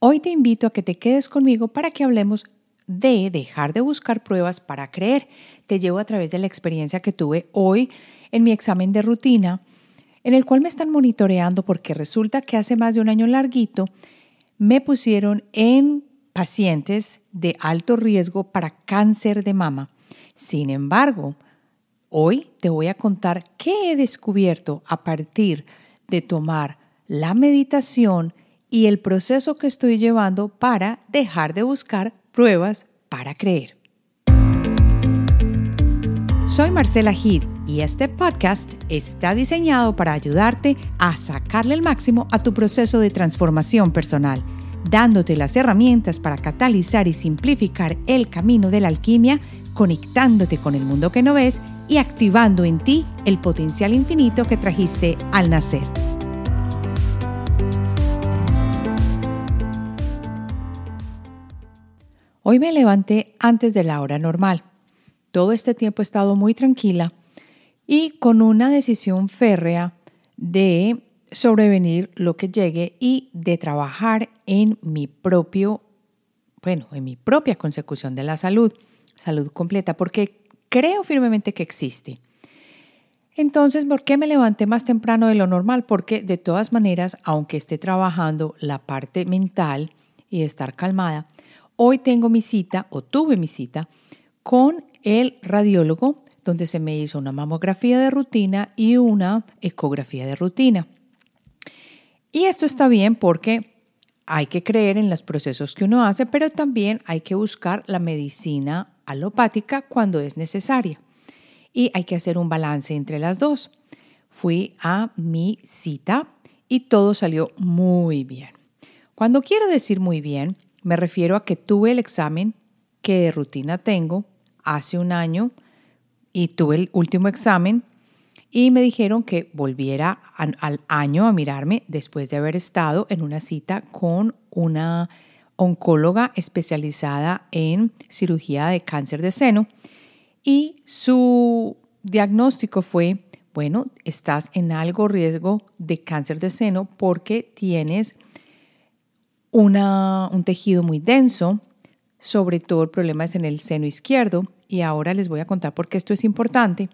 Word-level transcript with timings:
Hoy 0.00 0.20
te 0.20 0.30
invito 0.30 0.68
a 0.68 0.70
que 0.70 0.84
te 0.84 0.96
quedes 0.96 1.28
conmigo 1.28 1.66
para 1.66 1.90
que 1.90 2.04
hablemos 2.04 2.44
de 2.86 3.30
dejar 3.30 3.72
de 3.72 3.80
buscar 3.80 4.22
pruebas 4.22 4.60
para 4.60 4.92
creer. 4.92 5.26
Te 5.66 5.80
llevo 5.80 5.98
a 5.98 6.04
través 6.04 6.30
de 6.30 6.38
la 6.38 6.46
experiencia 6.46 7.00
que 7.00 7.12
tuve 7.12 7.48
hoy 7.50 7.90
en 8.30 8.44
mi 8.44 8.52
examen 8.52 8.92
de 8.92 9.02
rutina, 9.02 9.60
en 10.22 10.34
el 10.34 10.44
cual 10.44 10.60
me 10.60 10.68
están 10.68 10.90
monitoreando 10.90 11.64
porque 11.64 11.94
resulta 11.94 12.42
que 12.42 12.56
hace 12.56 12.76
más 12.76 12.94
de 12.94 13.00
un 13.00 13.08
año 13.08 13.26
larguito 13.26 13.86
me 14.56 14.80
pusieron 14.80 15.42
en 15.52 16.04
pacientes 16.32 17.20
de 17.32 17.56
alto 17.58 17.96
riesgo 17.96 18.44
para 18.44 18.70
cáncer 18.70 19.42
de 19.42 19.54
mama. 19.54 19.90
Sin 20.36 20.70
embargo, 20.70 21.34
hoy 22.08 22.46
te 22.60 22.68
voy 22.68 22.86
a 22.86 22.94
contar 22.94 23.42
qué 23.56 23.90
he 23.90 23.96
descubierto 23.96 24.80
a 24.86 25.02
partir 25.02 25.66
de 26.06 26.22
tomar 26.22 26.78
la 27.08 27.34
meditación 27.34 28.32
y 28.70 28.86
el 28.86 28.98
proceso 28.98 29.56
que 29.56 29.66
estoy 29.66 29.98
llevando 29.98 30.48
para 30.48 31.00
dejar 31.08 31.54
de 31.54 31.62
buscar 31.62 32.14
pruebas 32.32 32.86
para 33.08 33.34
creer. 33.34 33.76
Soy 36.46 36.70
Marcela 36.70 37.12
Gid 37.12 37.44
y 37.66 37.82
este 37.82 38.08
podcast 38.08 38.72
está 38.88 39.34
diseñado 39.34 39.94
para 39.94 40.14
ayudarte 40.14 40.78
a 40.98 41.14
sacarle 41.16 41.74
el 41.74 41.82
máximo 41.82 42.26
a 42.32 42.42
tu 42.42 42.54
proceso 42.54 43.00
de 43.00 43.10
transformación 43.10 43.92
personal, 43.92 44.42
dándote 44.88 45.36
las 45.36 45.56
herramientas 45.56 46.20
para 46.20 46.38
catalizar 46.38 47.06
y 47.06 47.12
simplificar 47.12 47.98
el 48.06 48.30
camino 48.30 48.70
de 48.70 48.80
la 48.80 48.88
alquimia, 48.88 49.40
conectándote 49.74 50.56
con 50.56 50.74
el 50.74 50.84
mundo 50.84 51.12
que 51.12 51.22
no 51.22 51.34
ves 51.34 51.60
y 51.86 51.98
activando 51.98 52.64
en 52.64 52.78
ti 52.78 53.04
el 53.26 53.38
potencial 53.38 53.92
infinito 53.92 54.44
que 54.44 54.56
trajiste 54.56 55.18
al 55.32 55.50
nacer. 55.50 55.82
Hoy 62.50 62.58
me 62.58 62.72
levanté 62.72 63.34
antes 63.38 63.74
de 63.74 63.84
la 63.84 64.00
hora 64.00 64.18
normal. 64.18 64.62
Todo 65.32 65.52
este 65.52 65.74
tiempo 65.74 66.00
he 66.00 66.02
estado 66.02 66.34
muy 66.34 66.54
tranquila 66.54 67.12
y 67.86 68.12
con 68.20 68.40
una 68.40 68.70
decisión 68.70 69.28
férrea 69.28 69.92
de 70.38 71.02
sobrevenir 71.30 72.10
lo 72.14 72.38
que 72.38 72.48
llegue 72.48 72.96
y 73.00 73.28
de 73.34 73.58
trabajar 73.58 74.30
en 74.46 74.78
mi 74.80 75.08
propio, 75.08 75.82
bueno, 76.62 76.86
en 76.92 77.04
mi 77.04 77.16
propia 77.16 77.54
consecución 77.54 78.14
de 78.14 78.22
la 78.22 78.38
salud, 78.38 78.72
salud 79.14 79.48
completa, 79.48 79.94
porque 79.94 80.40
creo 80.70 81.04
firmemente 81.04 81.52
que 81.52 81.64
existe. 81.64 82.18
Entonces, 83.36 83.84
¿por 83.84 84.04
qué 84.04 84.16
me 84.16 84.26
levanté 84.26 84.64
más 84.64 84.84
temprano 84.84 85.26
de 85.26 85.34
lo 85.34 85.46
normal? 85.46 85.84
Porque 85.84 86.22
de 86.22 86.38
todas 86.38 86.72
maneras, 86.72 87.18
aunque 87.24 87.58
esté 87.58 87.76
trabajando 87.76 88.54
la 88.58 88.78
parte 88.78 89.26
mental 89.26 89.92
y 90.30 90.40
de 90.40 90.46
estar 90.46 90.74
calmada, 90.74 91.26
Hoy 91.80 91.98
tengo 91.98 92.28
mi 92.28 92.40
cita, 92.40 92.88
o 92.90 93.02
tuve 93.02 93.36
mi 93.36 93.46
cita, 93.46 93.88
con 94.42 94.84
el 95.04 95.38
radiólogo, 95.42 96.24
donde 96.44 96.66
se 96.66 96.80
me 96.80 96.98
hizo 96.98 97.20
una 97.20 97.30
mamografía 97.30 98.00
de 98.00 98.10
rutina 98.10 98.72
y 98.74 98.96
una 98.96 99.46
ecografía 99.60 100.26
de 100.26 100.34
rutina. 100.34 100.88
Y 102.32 102.46
esto 102.46 102.66
está 102.66 102.88
bien 102.88 103.14
porque 103.14 103.76
hay 104.26 104.46
que 104.46 104.64
creer 104.64 104.98
en 104.98 105.08
los 105.08 105.22
procesos 105.22 105.72
que 105.72 105.84
uno 105.84 106.04
hace, 106.04 106.26
pero 106.26 106.50
también 106.50 107.00
hay 107.06 107.20
que 107.20 107.36
buscar 107.36 107.84
la 107.86 108.00
medicina 108.00 108.96
alopática 109.06 109.82
cuando 109.82 110.18
es 110.18 110.36
necesaria. 110.36 111.00
Y 111.72 111.92
hay 111.94 112.02
que 112.02 112.16
hacer 112.16 112.38
un 112.38 112.48
balance 112.48 112.92
entre 112.92 113.20
las 113.20 113.38
dos. 113.38 113.70
Fui 114.30 114.74
a 114.80 115.12
mi 115.14 115.60
cita 115.62 116.26
y 116.68 116.80
todo 116.88 117.14
salió 117.14 117.52
muy 117.56 118.24
bien. 118.24 118.50
Cuando 119.14 119.42
quiero 119.42 119.68
decir 119.68 120.00
muy 120.00 120.20
bien, 120.20 120.56
me 120.82 120.96
refiero 120.96 121.36
a 121.36 121.44
que 121.44 121.56
tuve 121.56 121.92
el 121.92 121.98
examen 121.98 122.54
que 123.02 123.20
de 123.20 123.32
rutina 123.32 123.78
tengo 123.78 124.24
hace 124.64 124.98
un 124.98 125.12
año 125.12 125.50
y 126.32 126.48
tuve 126.48 126.76
el 126.76 126.90
último 126.92 127.28
examen 127.28 127.82
y 128.50 128.70
me 128.70 128.80
dijeron 128.80 129.22
que 129.22 129.50
volviera 129.52 130.20
al 130.36 130.80
año 130.88 131.26
a 131.26 131.32
mirarme 131.32 131.82
después 131.88 132.30
de 132.30 132.38
haber 132.38 132.56
estado 132.56 133.06
en 133.10 133.22
una 133.22 133.40
cita 133.40 133.82
con 133.92 134.34
una 134.50 135.10
oncóloga 135.56 136.32
especializada 136.36 137.46
en 137.50 137.92
cirugía 138.08 138.68
de 138.68 138.80
cáncer 138.82 139.22
de 139.22 139.32
seno 139.32 139.66
y 140.44 140.82
su 140.86 141.76
diagnóstico 142.02 142.80
fue, 142.80 143.24
bueno, 143.52 143.86
estás 144.04 144.50
en 144.52 144.72
algo 144.72 145.08
riesgo 145.08 145.62
de 145.78 146.00
cáncer 146.02 146.38
de 146.38 146.50
seno 146.50 146.88
porque 146.96 147.52
tienes 147.54 148.16
un 149.50 150.42
tejido 150.44 150.82
muy 150.82 150.98
denso, 150.98 151.60
sobre 152.18 152.60
todo 152.60 152.82
el 152.82 152.90
problema 152.90 153.24
es 153.24 153.34
en 153.34 153.44
el 153.44 153.60
seno 153.60 153.86
izquierdo 153.86 154.44
y 154.66 154.82
ahora 154.82 155.14
les 155.14 155.28
voy 155.28 155.40
a 155.40 155.46
contar 155.46 155.74
por 155.74 155.88
qué 155.88 155.96
esto 155.96 156.12
es 156.12 156.24
importante. 156.24 156.88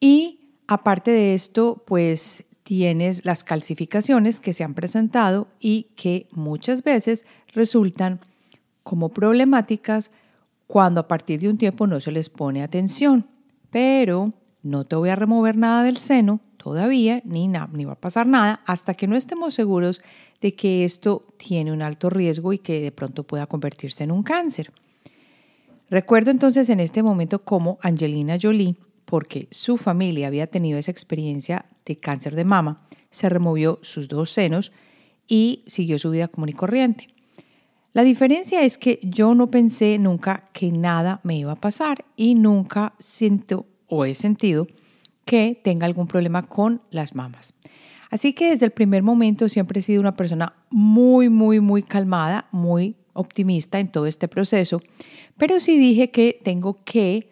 Y 0.00 0.40
aparte 0.66 1.10
de 1.10 1.34
esto, 1.34 1.82
pues 1.86 2.44
tienes 2.64 3.24
las 3.24 3.44
calcificaciones 3.44 4.40
que 4.40 4.52
se 4.52 4.64
han 4.64 4.74
presentado 4.74 5.48
y 5.60 5.88
que 5.96 6.28
muchas 6.32 6.82
veces 6.82 7.24
resultan 7.48 8.20
como 8.82 9.10
problemáticas 9.10 10.10
cuando 10.66 11.00
a 11.00 11.08
partir 11.08 11.40
de 11.40 11.48
un 11.48 11.58
tiempo 11.58 11.86
no 11.86 12.00
se 12.00 12.12
les 12.12 12.28
pone 12.28 12.62
atención. 12.62 13.26
Pero 13.70 14.32
no 14.62 14.84
te 14.84 14.96
voy 14.96 15.10
a 15.10 15.16
remover 15.16 15.56
nada 15.56 15.82
del 15.82 15.98
seno 15.98 16.40
todavía, 16.62 17.22
ni, 17.24 17.48
ni 17.48 17.84
va 17.84 17.92
a 17.92 18.00
pasar 18.00 18.26
nada, 18.26 18.60
hasta 18.66 18.94
que 18.94 19.08
no 19.08 19.16
estemos 19.16 19.54
seguros 19.54 20.00
de 20.40 20.54
que 20.54 20.84
esto 20.84 21.26
tiene 21.36 21.72
un 21.72 21.82
alto 21.82 22.08
riesgo 22.08 22.52
y 22.52 22.58
que 22.58 22.80
de 22.80 22.92
pronto 22.92 23.24
pueda 23.24 23.46
convertirse 23.46 24.04
en 24.04 24.12
un 24.12 24.22
cáncer. 24.22 24.72
Recuerdo 25.90 26.30
entonces 26.30 26.68
en 26.68 26.80
este 26.80 27.02
momento 27.02 27.40
cómo 27.40 27.78
Angelina 27.82 28.38
Jolie, 28.40 28.76
porque 29.04 29.48
su 29.50 29.76
familia 29.76 30.28
había 30.28 30.46
tenido 30.46 30.78
esa 30.78 30.90
experiencia 30.90 31.66
de 31.84 31.96
cáncer 31.96 32.34
de 32.36 32.44
mama, 32.44 32.86
se 33.10 33.28
removió 33.28 33.78
sus 33.82 34.08
dos 34.08 34.30
senos 34.30 34.72
y 35.26 35.64
siguió 35.66 35.98
su 35.98 36.10
vida 36.10 36.28
común 36.28 36.48
y 36.48 36.54
corriente. 36.54 37.08
La 37.92 38.04
diferencia 38.04 38.62
es 38.62 38.78
que 38.78 39.00
yo 39.02 39.34
no 39.34 39.50
pensé 39.50 39.98
nunca 39.98 40.48
que 40.52 40.70
nada 40.70 41.20
me 41.24 41.36
iba 41.36 41.52
a 41.52 41.60
pasar 41.60 42.04
y 42.16 42.36
nunca 42.36 42.94
siento 42.98 43.66
o 43.88 44.06
he 44.06 44.14
sentido 44.14 44.66
que 45.24 45.60
tenga 45.62 45.86
algún 45.86 46.06
problema 46.06 46.42
con 46.42 46.82
las 46.90 47.14
mamas. 47.14 47.54
Así 48.10 48.34
que 48.34 48.50
desde 48.50 48.66
el 48.66 48.72
primer 48.72 49.02
momento 49.02 49.48
siempre 49.48 49.80
he 49.80 49.82
sido 49.82 50.00
una 50.00 50.14
persona 50.14 50.54
muy, 50.70 51.28
muy, 51.28 51.60
muy 51.60 51.82
calmada, 51.82 52.46
muy 52.52 52.96
optimista 53.14 53.80
en 53.80 53.88
todo 53.88 54.06
este 54.06 54.28
proceso, 54.28 54.82
pero 55.36 55.60
sí 55.60 55.78
dije 55.78 56.10
que 56.10 56.38
tengo 56.42 56.82
que 56.84 57.30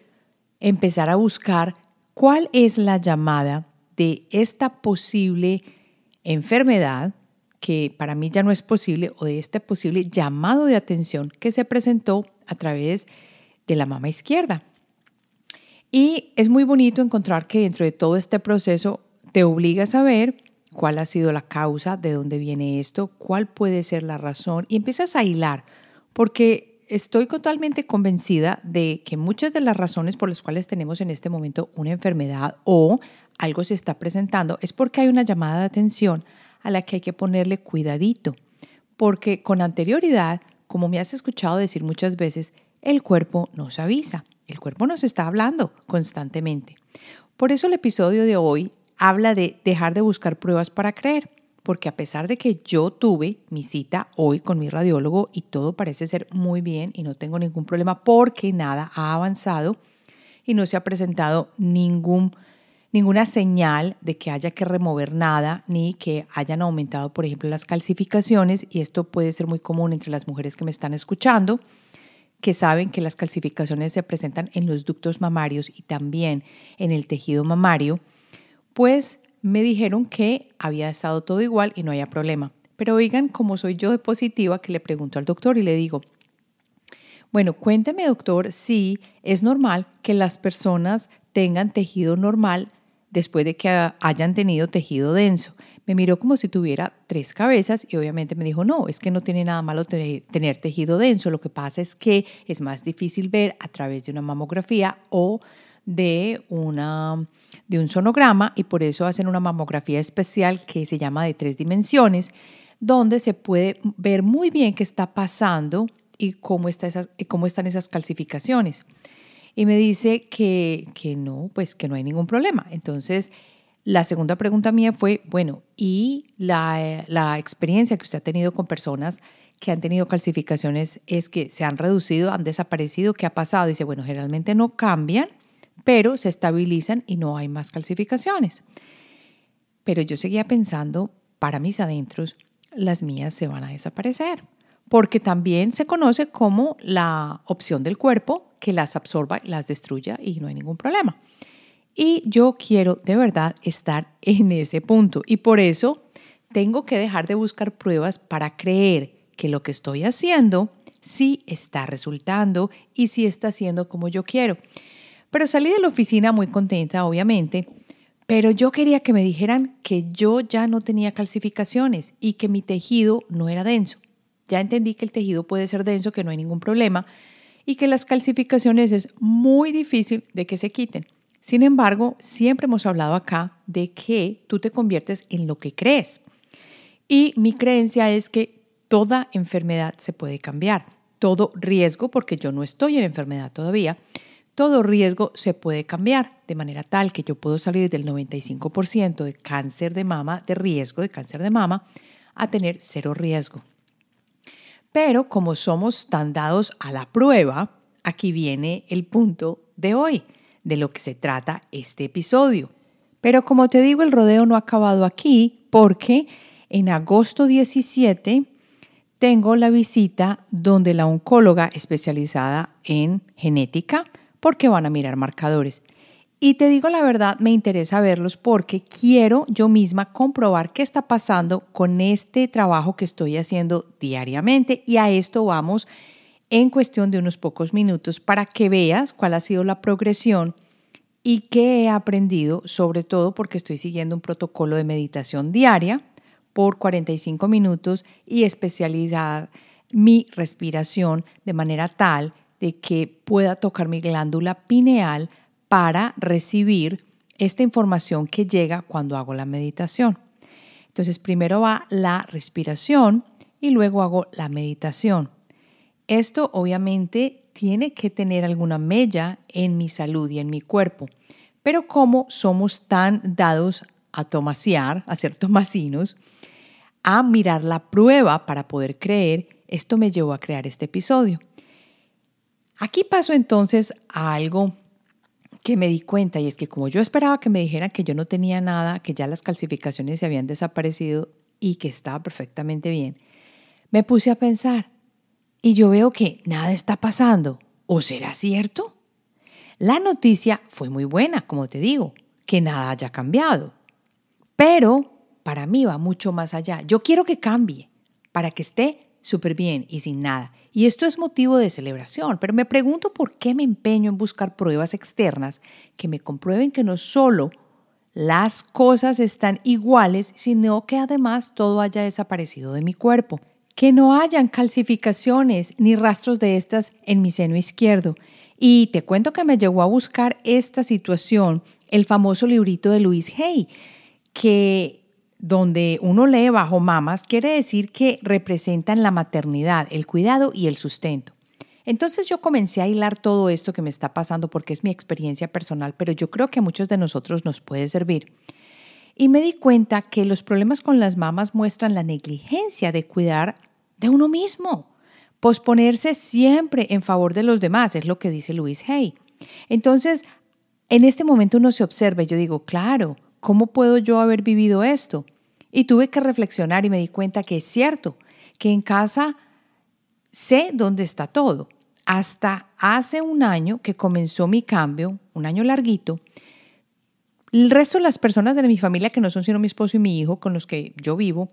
empezar 0.59 1.09
a 1.09 1.15
buscar 1.15 1.75
cuál 2.13 2.49
es 2.53 2.77
la 2.77 2.97
llamada 2.97 3.67
de 3.95 4.27
esta 4.31 4.81
posible 4.81 5.63
enfermedad 6.23 7.13
que 7.59 7.93
para 7.95 8.15
mí 8.15 8.29
ya 8.31 8.41
no 8.41 8.51
es 8.51 8.63
posible 8.63 9.11
o 9.17 9.25
de 9.25 9.37
este 9.37 9.59
posible 9.59 10.05
llamado 10.05 10.65
de 10.65 10.75
atención 10.75 11.31
que 11.39 11.51
se 11.51 11.63
presentó 11.63 12.25
a 12.47 12.55
través 12.55 13.07
de 13.67 13.75
la 13.75 13.85
mama 13.85 14.09
izquierda. 14.09 14.63
Y 15.91 16.31
es 16.37 16.47
muy 16.47 16.63
bonito 16.63 17.01
encontrar 17.01 17.47
que 17.47 17.59
dentro 17.59 17.85
de 17.85 17.91
todo 17.91 18.15
este 18.15 18.39
proceso 18.39 19.01
te 19.33 19.43
obliga 19.43 19.83
a 19.83 19.87
saber 19.87 20.37
cuál 20.73 20.97
ha 20.99 21.05
sido 21.05 21.33
la 21.33 21.41
causa, 21.41 21.97
de 21.97 22.13
dónde 22.13 22.37
viene 22.37 22.79
esto, 22.79 23.07
cuál 23.17 23.47
puede 23.47 23.83
ser 23.83 24.03
la 24.03 24.17
razón 24.17 24.65
y 24.69 24.77
empiezas 24.77 25.17
a 25.17 25.23
hilar, 25.23 25.65
porque 26.13 26.81
estoy 26.87 27.27
totalmente 27.27 27.85
convencida 27.85 28.59
de 28.63 29.01
que 29.05 29.17
muchas 29.17 29.51
de 29.51 29.61
las 29.61 29.75
razones 29.75 30.15
por 30.15 30.29
las 30.29 30.41
cuales 30.41 30.67
tenemos 30.67 31.01
en 31.01 31.09
este 31.09 31.29
momento 31.29 31.69
una 31.75 31.91
enfermedad 31.91 32.55
o 32.63 32.99
algo 33.37 33.63
se 33.63 33.73
está 33.73 33.99
presentando 33.99 34.57
es 34.61 34.71
porque 34.71 35.01
hay 35.01 35.07
una 35.07 35.23
llamada 35.23 35.59
de 35.59 35.65
atención 35.65 36.23
a 36.61 36.71
la 36.71 36.83
que 36.83 36.97
hay 36.97 37.01
que 37.01 37.13
ponerle 37.13 37.57
cuidadito, 37.57 38.35
porque 38.95 39.41
con 39.41 39.61
anterioridad, 39.61 40.41
como 40.67 40.87
me 40.87 40.99
has 40.99 41.13
escuchado 41.13 41.57
decir 41.57 41.83
muchas 41.83 42.15
veces, 42.15 42.53
el 42.81 43.03
cuerpo 43.03 43.49
nos 43.53 43.79
avisa, 43.79 44.23
el 44.51 44.59
cuerpo 44.59 44.87
nos 44.87 45.03
está 45.03 45.27
hablando 45.27 45.73
constantemente. 45.87 46.75
Por 47.37 47.51
eso 47.51 47.67
el 47.67 47.73
episodio 47.73 48.23
de 48.23 48.37
hoy 48.37 48.71
habla 48.97 49.33
de 49.33 49.59
dejar 49.65 49.93
de 49.93 50.01
buscar 50.01 50.37
pruebas 50.37 50.69
para 50.69 50.93
creer, 50.93 51.31
porque 51.63 51.89
a 51.89 51.95
pesar 51.95 52.27
de 52.27 52.37
que 52.37 52.61
yo 52.63 52.91
tuve 52.91 53.39
mi 53.49 53.63
cita 53.63 54.09
hoy 54.15 54.39
con 54.39 54.59
mi 54.59 54.69
radiólogo 54.69 55.29
y 55.33 55.41
todo 55.41 55.73
parece 55.73 56.05
ser 56.05 56.27
muy 56.31 56.61
bien 56.61 56.91
y 56.93 57.03
no 57.03 57.15
tengo 57.15 57.39
ningún 57.39 57.65
problema 57.65 58.03
porque 58.03 58.53
nada 58.53 58.91
ha 58.93 59.13
avanzado 59.13 59.77
y 60.45 60.53
no 60.53 60.65
se 60.65 60.77
ha 60.77 60.83
presentado 60.83 61.51
ningún 61.57 62.35
ninguna 62.91 63.25
señal 63.25 63.95
de 64.01 64.17
que 64.17 64.31
haya 64.31 64.51
que 64.51 64.65
remover 64.65 65.13
nada 65.13 65.63
ni 65.67 65.93
que 65.93 66.27
hayan 66.33 66.61
aumentado, 66.61 67.13
por 67.13 67.25
ejemplo, 67.25 67.49
las 67.49 67.65
calcificaciones 67.65 68.67
y 68.69 68.81
esto 68.81 69.05
puede 69.05 69.31
ser 69.31 69.47
muy 69.47 69.59
común 69.59 69.93
entre 69.93 70.11
las 70.11 70.27
mujeres 70.27 70.57
que 70.57 70.65
me 70.65 70.71
están 70.71 70.93
escuchando 70.93 71.59
que 72.41 72.53
saben 72.53 72.89
que 72.89 73.01
las 73.01 73.15
calcificaciones 73.15 73.93
se 73.93 74.03
presentan 74.03 74.49
en 74.53 74.65
los 74.65 74.85
ductos 74.85 75.21
mamarios 75.21 75.69
y 75.69 75.83
también 75.83 76.43
en 76.77 76.91
el 76.91 77.07
tejido 77.07 77.43
mamario 77.43 77.99
pues 78.73 79.19
me 79.41 79.61
dijeron 79.61 80.05
que 80.05 80.49
había 80.59 80.89
estado 80.89 81.21
todo 81.21 81.41
igual 81.41 81.73
y 81.75 81.83
no 81.83 81.91
había 81.91 82.09
problema. 82.09 82.51
Pero 82.75 82.95
oigan, 82.95 83.27
como 83.27 83.57
soy 83.57 83.75
yo 83.75 83.91
de 83.91 83.99
positiva, 83.99 84.61
que 84.61 84.71
le 84.71 84.79
pregunto 84.79 85.19
al 85.19 85.25
doctor 85.25 85.57
y 85.57 85.63
le 85.63 85.75
digo, 85.75 86.01
bueno, 87.31 87.53
cuénteme 87.53 88.05
doctor 88.05 88.51
si 88.51 88.99
es 89.23 89.43
normal 89.43 89.87
que 90.01 90.13
las 90.13 90.37
personas 90.37 91.09
tengan 91.33 91.71
tejido 91.71 92.17
normal 92.17 92.67
después 93.09 93.45
de 93.45 93.55
que 93.55 93.91
hayan 93.99 94.33
tenido 94.33 94.67
tejido 94.67 95.13
denso. 95.13 95.53
Me 95.91 95.95
miró 95.95 96.17
como 96.17 96.37
si 96.37 96.47
tuviera 96.47 96.93
tres 97.05 97.33
cabezas 97.33 97.85
y 97.89 97.97
obviamente 97.97 98.33
me 98.35 98.45
dijo, 98.45 98.63
no, 98.63 98.87
es 98.87 98.97
que 98.97 99.11
no 99.11 99.19
tiene 99.19 99.43
nada 99.43 99.61
malo 99.61 99.83
tener 99.83 100.55
tejido 100.55 100.97
denso, 100.97 101.29
lo 101.29 101.41
que 101.41 101.49
pasa 101.49 101.81
es 101.81 101.95
que 101.95 102.25
es 102.47 102.61
más 102.61 102.85
difícil 102.85 103.27
ver 103.27 103.57
a 103.59 103.67
través 103.67 104.05
de 104.05 104.13
una 104.13 104.21
mamografía 104.21 104.99
o 105.09 105.41
de, 105.85 106.45
una, 106.47 107.27
de 107.67 107.79
un 107.79 107.89
sonograma 107.89 108.53
y 108.55 108.63
por 108.63 108.83
eso 108.83 109.05
hacen 109.05 109.27
una 109.27 109.41
mamografía 109.41 109.99
especial 109.99 110.65
que 110.65 110.85
se 110.85 110.97
llama 110.97 111.25
de 111.25 111.33
tres 111.33 111.57
dimensiones, 111.57 112.31
donde 112.79 113.19
se 113.19 113.33
puede 113.33 113.81
ver 113.97 114.23
muy 114.23 114.49
bien 114.49 114.73
qué 114.73 114.83
está 114.83 115.13
pasando 115.13 115.87
y 116.17 116.31
cómo, 116.31 116.69
está 116.69 116.87
esas, 116.87 117.09
cómo 117.27 117.47
están 117.47 117.67
esas 117.67 117.89
calcificaciones. 117.89 118.85
Y 119.55 119.65
me 119.65 119.75
dice 119.75 120.29
que, 120.29 120.87
que 120.93 121.17
no, 121.17 121.51
pues 121.53 121.75
que 121.75 121.89
no 121.89 121.95
hay 121.95 122.03
ningún 122.05 122.27
problema. 122.27 122.65
Entonces, 122.71 123.29
la 123.83 124.03
segunda 124.03 124.35
pregunta 124.35 124.71
mía 124.71 124.93
fue, 124.93 125.21
bueno, 125.25 125.63
¿y 125.75 126.27
la, 126.37 127.03
la, 127.07 127.39
experiencia 127.39 127.97
que 127.97 128.03
usted 128.03 128.19
ha 128.19 128.23
tenido 128.23 128.53
con 128.53 128.67
personas 128.67 129.19
que 129.59 129.71
han 129.71 129.81
tenido 129.81 130.07
calcificaciones 130.07 131.01
es 131.07 131.29
que 131.29 131.49
se 131.49 131.63
han 131.63 131.77
reducido, 131.77 132.31
han 132.31 132.43
desaparecido? 132.43 133.13
¿Qué 133.13 133.25
ha 133.25 133.33
pasado? 133.33 133.67
Dice, 133.67 133.83
bueno, 133.83 134.03
generalmente 134.03 134.53
no 134.53 134.75
cambian, 134.75 135.29
pero 135.83 136.17
se 136.17 136.29
estabilizan 136.29 137.03
y 137.07 137.17
no 137.17 137.37
hay 137.37 137.47
más 137.47 137.71
calcificaciones. 137.71 138.63
Pero 139.83 140.01
yo 140.03 140.15
seguía 140.15 140.47
pensando, 140.47 141.11
para 141.39 141.59
mis 141.59 141.79
adentros, 141.79 142.35
las 142.75 143.01
mías 143.01 143.33
se 143.33 143.47
van 143.47 143.63
a 143.63 143.71
desaparecer, 143.71 144.43
porque 144.89 145.19
también 145.19 145.71
se 145.71 145.85
conoce 145.85 146.27
como 146.27 146.77
la 146.81 147.41
opción 147.45 147.81
del 147.81 147.97
cuerpo 147.97 148.51
que 148.59 148.73
las 148.73 148.95
absorba, 148.95 149.41
las 149.43 149.67
destruya 149.67 150.19
y 150.21 150.39
no 150.39 150.47
hay 150.47 150.53
ningún 150.53 150.77
problema. 150.77 151.17
Y 151.95 152.23
yo 152.25 152.55
quiero 152.57 152.95
de 152.95 153.15
verdad 153.15 153.55
estar 153.63 154.13
en 154.21 154.51
ese 154.51 154.81
punto 154.81 155.21
y 155.25 155.37
por 155.37 155.59
eso 155.59 156.03
tengo 156.51 156.85
que 156.85 156.97
dejar 156.97 157.27
de 157.27 157.35
buscar 157.35 157.77
pruebas 157.77 158.19
para 158.19 158.55
creer 158.55 159.13
que 159.35 159.49
lo 159.49 159.63
que 159.63 159.71
estoy 159.71 160.03
haciendo 160.03 160.71
sí 161.01 161.41
está 161.47 161.85
resultando 161.85 162.69
y 162.93 163.07
sí 163.07 163.25
está 163.25 163.49
haciendo 163.49 163.89
como 163.89 164.07
yo 164.07 164.23
quiero. 164.23 164.57
Pero 165.29 165.47
salí 165.47 165.69
de 165.69 165.79
la 165.79 165.87
oficina 165.87 166.31
muy 166.31 166.47
contenta, 166.47 167.05
obviamente, 167.05 167.67
pero 168.27 168.51
yo 168.51 168.71
quería 168.71 169.01
que 169.01 169.13
me 169.13 169.23
dijeran 169.23 169.77
que 169.81 170.05
yo 170.11 170.39
ya 170.39 170.67
no 170.67 170.81
tenía 170.81 171.11
calcificaciones 171.11 172.13
y 172.19 172.33
que 172.33 172.47
mi 172.47 172.61
tejido 172.61 173.23
no 173.29 173.49
era 173.49 173.63
denso. 173.63 173.99
Ya 174.47 174.59
entendí 174.59 174.93
que 174.93 175.05
el 175.05 175.11
tejido 175.11 175.43
puede 175.43 175.67
ser 175.67 175.83
denso, 175.83 176.11
que 176.11 176.23
no 176.23 176.31
hay 176.31 176.37
ningún 176.37 176.59
problema 176.59 177.05
y 177.65 177.75
que 177.75 177.87
las 177.87 178.05
calcificaciones 178.05 178.91
es 178.91 179.07
muy 179.19 179.71
difícil 179.71 180.25
de 180.33 180.45
que 180.45 180.57
se 180.57 180.71
quiten. 180.71 181.05
Sin 181.41 181.63
embargo, 181.63 182.15
siempre 182.19 182.65
hemos 182.65 182.85
hablado 182.85 183.15
acá 183.15 183.57
de 183.65 183.91
que 183.91 184.45
tú 184.47 184.59
te 184.59 184.69
conviertes 184.71 185.25
en 185.29 185.47
lo 185.47 185.57
que 185.57 185.73
crees. 185.73 186.21
Y 187.07 187.33
mi 187.35 187.51
creencia 187.53 188.11
es 188.11 188.29
que 188.29 188.63
toda 188.87 189.27
enfermedad 189.33 189.95
se 189.97 190.13
puede 190.13 190.37
cambiar, 190.37 190.85
todo 191.17 191.51
riesgo, 191.55 192.09
porque 192.09 192.37
yo 192.37 192.51
no 192.51 192.63
estoy 192.63 192.97
en 192.97 193.03
enfermedad 193.03 193.51
todavía, 193.51 193.97
todo 194.53 194.83
riesgo 194.83 195.31
se 195.33 195.55
puede 195.55 195.85
cambiar 195.85 196.41
de 196.47 196.55
manera 196.55 196.83
tal 196.83 197.11
que 197.11 197.23
yo 197.23 197.35
puedo 197.35 197.57
salir 197.57 197.89
del 197.89 198.05
95% 198.05 199.23
de 199.23 199.33
cáncer 199.33 199.95
de 199.95 200.03
mama, 200.03 200.43
de 200.45 200.53
riesgo 200.55 201.01
de 201.01 201.09
cáncer 201.09 201.41
de 201.41 201.49
mama, 201.49 201.87
a 202.35 202.51
tener 202.51 202.77
cero 202.79 203.15
riesgo. 203.15 203.63
Pero 204.91 205.27
como 205.27 205.55
somos 205.55 206.05
tan 206.07 206.33
dados 206.33 206.71
a 206.79 206.91
la 206.91 207.07
prueba, 207.11 207.79
aquí 208.03 208.31
viene 208.31 208.85
el 208.89 209.05
punto 209.05 209.63
de 209.75 209.95
hoy, 209.95 210.23
de 210.63 210.77
lo 210.77 210.89
que 210.89 211.01
se 211.01 211.15
trata 211.15 211.61
este 211.71 212.05
episodio. 212.05 212.69
Pero 213.21 213.45
como 213.45 213.67
te 213.69 213.81
digo, 213.81 214.01
el 214.01 214.11
rodeo 214.11 214.45
no 214.45 214.55
ha 214.55 214.59
acabado 214.59 215.05
aquí 215.05 215.65
porque 215.69 216.27
en 216.69 216.89
agosto 216.89 217.45
17 217.45 218.45
tengo 219.19 219.55
la 219.55 219.69
visita 219.69 220.39
donde 220.49 220.93
la 220.93 221.05
oncóloga 221.05 221.69
especializada 221.73 222.75
en 222.83 223.21
genética 223.35 224.05
porque 224.39 224.67
van 224.67 224.87
a 224.87 224.89
mirar 224.89 225.15
marcadores. 225.15 225.83
Y 226.39 226.55
te 226.55 226.69
digo 226.69 226.89
la 226.89 227.03
verdad, 227.03 227.37
me 227.37 227.51
interesa 227.51 228.01
verlos 228.01 228.35
porque 228.35 228.81
quiero 228.81 229.45
yo 229.47 229.69
misma 229.69 230.11
comprobar 230.11 230.73
qué 230.73 230.81
está 230.81 231.03
pasando 231.03 231.59
con 231.71 232.01
este 232.01 232.47
trabajo 232.47 232.95
que 232.95 233.05
estoy 233.05 233.37
haciendo 233.37 233.85
diariamente. 233.99 234.83
Y 234.87 234.97
a 234.97 235.11
esto 235.11 235.45
vamos 235.45 235.87
en 236.51 236.69
cuestión 236.69 237.09
de 237.09 237.17
unos 237.17 237.37
pocos 237.37 237.73
minutos 237.73 238.19
para 238.19 238.45
que 238.45 238.69
veas 238.69 239.13
cuál 239.13 239.33
ha 239.33 239.39
sido 239.39 239.63
la 239.63 239.81
progresión 239.81 240.53
y 241.23 241.41
qué 241.41 241.83
he 241.83 241.89
aprendido, 241.89 242.61
sobre 242.65 243.03
todo 243.03 243.33
porque 243.33 243.57
estoy 243.57 243.77
siguiendo 243.77 244.15
un 244.15 244.21
protocolo 244.21 244.75
de 244.75 244.83
meditación 244.83 245.53
diaria 245.53 246.01
por 246.51 246.77
45 246.77 247.47
minutos 247.47 248.03
y 248.25 248.43
especializar 248.43 249.49
mi 249.91 250.25
respiración 250.31 251.23
de 251.45 251.53
manera 251.53 251.87
tal 251.87 252.33
de 252.59 252.75
que 252.75 253.07
pueda 253.07 253.55
tocar 253.55 253.87
mi 253.87 254.01
glándula 254.01 254.55
pineal 254.55 255.29
para 255.69 256.13
recibir 256.17 257.05
esta 257.37 257.63
información 257.63 258.27
que 258.27 258.45
llega 258.45 258.81
cuando 258.81 259.15
hago 259.15 259.33
la 259.33 259.45
meditación. 259.45 260.19
Entonces, 260.87 261.17
primero 261.17 261.61
va 261.61 261.85
la 261.89 262.27
respiración 262.29 263.23
y 263.61 263.69
luego 263.69 264.01
hago 264.01 264.27
la 264.33 264.49
meditación. 264.49 265.29
Esto 266.11 266.49
obviamente 266.51 267.45
tiene 267.53 267.93
que 267.93 268.09
tener 268.09 268.43
alguna 268.43 268.77
mella 268.77 269.39
en 269.47 269.77
mi 269.77 269.87
salud 269.87 270.29
y 270.29 270.39
en 270.39 270.49
mi 270.49 270.59
cuerpo, 270.59 271.07
pero 271.63 271.87
como 271.87 272.25
somos 272.27 272.81
tan 272.85 273.21
dados 273.37 273.85
a 274.11 274.25
tomasear, 274.25 275.05
a 275.07 275.15
ser 275.15 275.35
tomasinos, 275.35 276.17
a 277.01 277.23
mirar 277.23 277.63
la 277.63 277.79
prueba 277.89 278.45
para 278.45 278.67
poder 278.67 278.99
creer, 278.99 279.47
esto 279.69 279.97
me 279.97 280.11
llevó 280.11 280.33
a 280.33 280.41
crear 280.41 280.67
este 280.67 280.83
episodio. 280.83 281.39
Aquí 282.77 283.05
paso 283.05 283.31
entonces 283.31 283.93
a 284.09 284.33
algo 284.33 284.73
que 285.63 285.77
me 285.77 285.87
di 285.87 286.01
cuenta 286.01 286.41
y 286.41 286.47
es 286.47 286.57
que 286.57 286.67
como 286.67 286.89
yo 286.89 286.99
esperaba 286.99 287.39
que 287.39 287.49
me 287.49 287.61
dijeran 287.61 287.91
que 287.91 288.03
yo 288.03 288.15
no 288.15 288.25
tenía 288.25 288.59
nada, 288.59 288.99
que 288.99 289.13
ya 289.13 289.27
las 289.27 289.41
calcificaciones 289.41 290.19
se 290.19 290.25
habían 290.25 290.45
desaparecido 290.45 291.29
y 291.61 291.75
que 291.75 291.87
estaba 291.87 292.21
perfectamente 292.21 292.89
bien, 292.89 293.15
me 293.91 294.03
puse 294.03 294.29
a 294.29 294.35
pensar 294.35 294.91
y 295.61 295.73
yo 295.73 295.89
veo 295.89 296.11
que 296.11 296.41
nada 296.45 296.71
está 296.71 296.97
pasando. 296.97 297.59
¿O 297.85 298.01
será 298.01 298.33
cierto? 298.33 298.95
La 299.77 299.99
noticia 299.99 300.61
fue 300.69 300.89
muy 300.89 301.05
buena, 301.05 301.41
como 301.41 301.67
te 301.67 301.79
digo, 301.79 302.13
que 302.45 302.61
nada 302.61 302.89
haya 302.89 303.11
cambiado. 303.11 303.73
Pero 304.55 305.11
para 305.43 305.65
mí 305.65 305.85
va 305.85 305.97
mucho 305.97 306.31
más 306.31 306.53
allá. 306.53 306.81
Yo 306.81 307.01
quiero 307.03 307.25
que 307.25 307.39
cambie 307.39 307.89
para 308.31 308.51
que 308.51 308.61
esté 308.61 309.07
súper 309.21 309.55
bien 309.55 309.85
y 309.89 310.01
sin 310.01 310.21
nada. 310.21 310.53
Y 310.73 310.85
esto 310.85 311.05
es 311.05 311.17
motivo 311.17 311.57
de 311.57 311.69
celebración, 311.69 312.37
pero 312.39 312.53
me 312.53 312.65
pregunto 312.65 313.13
por 313.13 313.37
qué 313.37 313.53
me 313.53 313.63
empeño 313.63 314.09
en 314.09 314.17
buscar 314.17 314.55
pruebas 314.55 314.93
externas 314.93 315.61
que 315.97 316.07
me 316.07 316.19
comprueben 316.19 316.71
que 316.71 316.83
no 316.83 316.95
solo 316.97 317.51
las 318.13 318.63
cosas 318.63 319.19
están 319.19 319.59
iguales, 319.63 320.33
sino 320.35 320.85
que 320.85 320.97
además 320.97 321.53
todo 321.55 321.81
haya 321.81 322.03
desaparecido 322.03 322.73
de 322.73 322.81
mi 322.81 322.93
cuerpo. 322.93 323.39
Que 323.75 323.91
no 323.91 324.19
hayan 324.19 324.47
calcificaciones 324.47 325.73
ni 325.77 325.95
rastros 325.95 326.39
de 326.39 326.57
estas 326.57 326.91
en 327.05 327.21
mi 327.21 327.31
seno 327.31 327.55
izquierdo. 327.55 328.15
Y 328.59 328.87
te 328.93 329.03
cuento 329.03 329.33
que 329.33 329.43
me 329.43 329.57
llegó 329.57 329.81
a 329.81 329.87
buscar 329.87 330.37
esta 330.43 330.83
situación 330.83 331.63
el 331.87 332.05
famoso 332.05 332.47
librito 332.47 332.91
de 332.91 332.99
Louise 332.99 333.33
Hay, 333.41 333.67
que 334.33 335.01
donde 335.39 335.97
uno 336.01 336.27
lee 336.27 336.49
bajo 336.49 336.79
mamas, 336.79 337.23
quiere 337.23 337.49
decir 337.49 337.91
que 337.91 338.19
representan 338.21 339.01
la 339.01 339.11
maternidad, 339.11 339.87
el 339.89 340.05
cuidado 340.05 340.51
y 340.53 340.67
el 340.67 340.77
sustento. 340.77 341.33
Entonces 341.83 342.27
yo 342.27 342.39
comencé 342.39 342.81
a 342.81 342.87
hilar 342.87 343.17
todo 343.17 343.49
esto 343.49 343.73
que 343.73 343.81
me 343.81 343.89
está 343.89 344.13
pasando 344.13 344.49
porque 344.49 344.73
es 344.73 344.83
mi 344.83 344.91
experiencia 344.91 345.47
personal, 345.47 345.95
pero 345.97 346.11
yo 346.11 346.29
creo 346.29 346.49
que 346.49 346.59
a 346.59 346.61
muchos 346.61 346.87
de 346.87 346.97
nosotros 346.97 347.43
nos 347.43 347.59
puede 347.59 347.87
servir. 347.87 348.31
Y 349.15 349.29
me 349.29 349.41
di 349.41 349.53
cuenta 349.53 350.01
que 350.01 350.25
los 350.25 350.43
problemas 350.43 350.81
con 350.81 350.99
las 350.99 351.17
mamas 351.17 351.53
muestran 351.53 351.93
la 351.93 352.03
negligencia 352.03 352.91
de 352.91 353.05
cuidar 353.05 353.55
de 353.97 354.09
uno 354.09 354.27
mismo, 354.27 354.87
posponerse 355.39 356.13
siempre 356.13 356.87
en 356.89 357.01
favor 357.01 357.33
de 357.33 357.43
los 357.43 357.59
demás, 357.59 357.95
es 357.95 358.05
lo 358.05 358.19
que 358.19 358.29
dice 358.29 358.53
Luis 358.53 358.87
Hay. 358.89 359.13
Entonces, 359.69 360.23
en 360.89 361.03
este 361.03 361.23
momento 361.23 361.57
uno 361.57 361.71
se 361.71 361.83
observa 361.83 362.23
y 362.23 362.27
yo 362.27 362.37
digo, 362.37 362.65
claro, 362.65 363.17
¿cómo 363.39 363.67
puedo 363.67 363.97
yo 363.97 364.19
haber 364.19 364.41
vivido 364.41 364.83
esto? 364.83 365.25
Y 365.71 365.85
tuve 365.85 366.09
que 366.09 366.19
reflexionar 366.19 366.85
y 366.85 366.89
me 366.89 366.99
di 366.99 367.07
cuenta 367.07 367.43
que 367.43 367.57
es 367.57 367.63
cierto, 367.63 368.17
que 368.57 368.71
en 368.71 368.81
casa 368.81 369.37
sé 370.31 370.71
dónde 370.73 371.03
está 371.03 371.27
todo. 371.27 371.69
Hasta 372.05 372.67
hace 372.77 373.21
un 373.21 373.43
año 373.43 373.79
que 373.81 373.95
comenzó 373.95 374.47
mi 374.47 374.63
cambio, 374.63 375.19
un 375.33 375.45
año 375.45 375.63
larguito, 375.63 376.19
el 377.51 377.69
resto 377.69 377.97
de 377.97 378.03
las 378.03 378.17
personas 378.17 378.55
de 378.55 378.63
mi 378.63 378.77
familia, 378.77 379.09
que 379.09 379.21
no 379.21 379.29
son 379.29 379.43
sino 379.43 379.59
mi 379.59 379.67
esposo 379.67 379.97
y 379.97 379.99
mi 379.99 380.19
hijo 380.19 380.39
con 380.39 380.53
los 380.53 380.65
que 380.67 380.93
yo 381.01 381.15
vivo, 381.15 381.49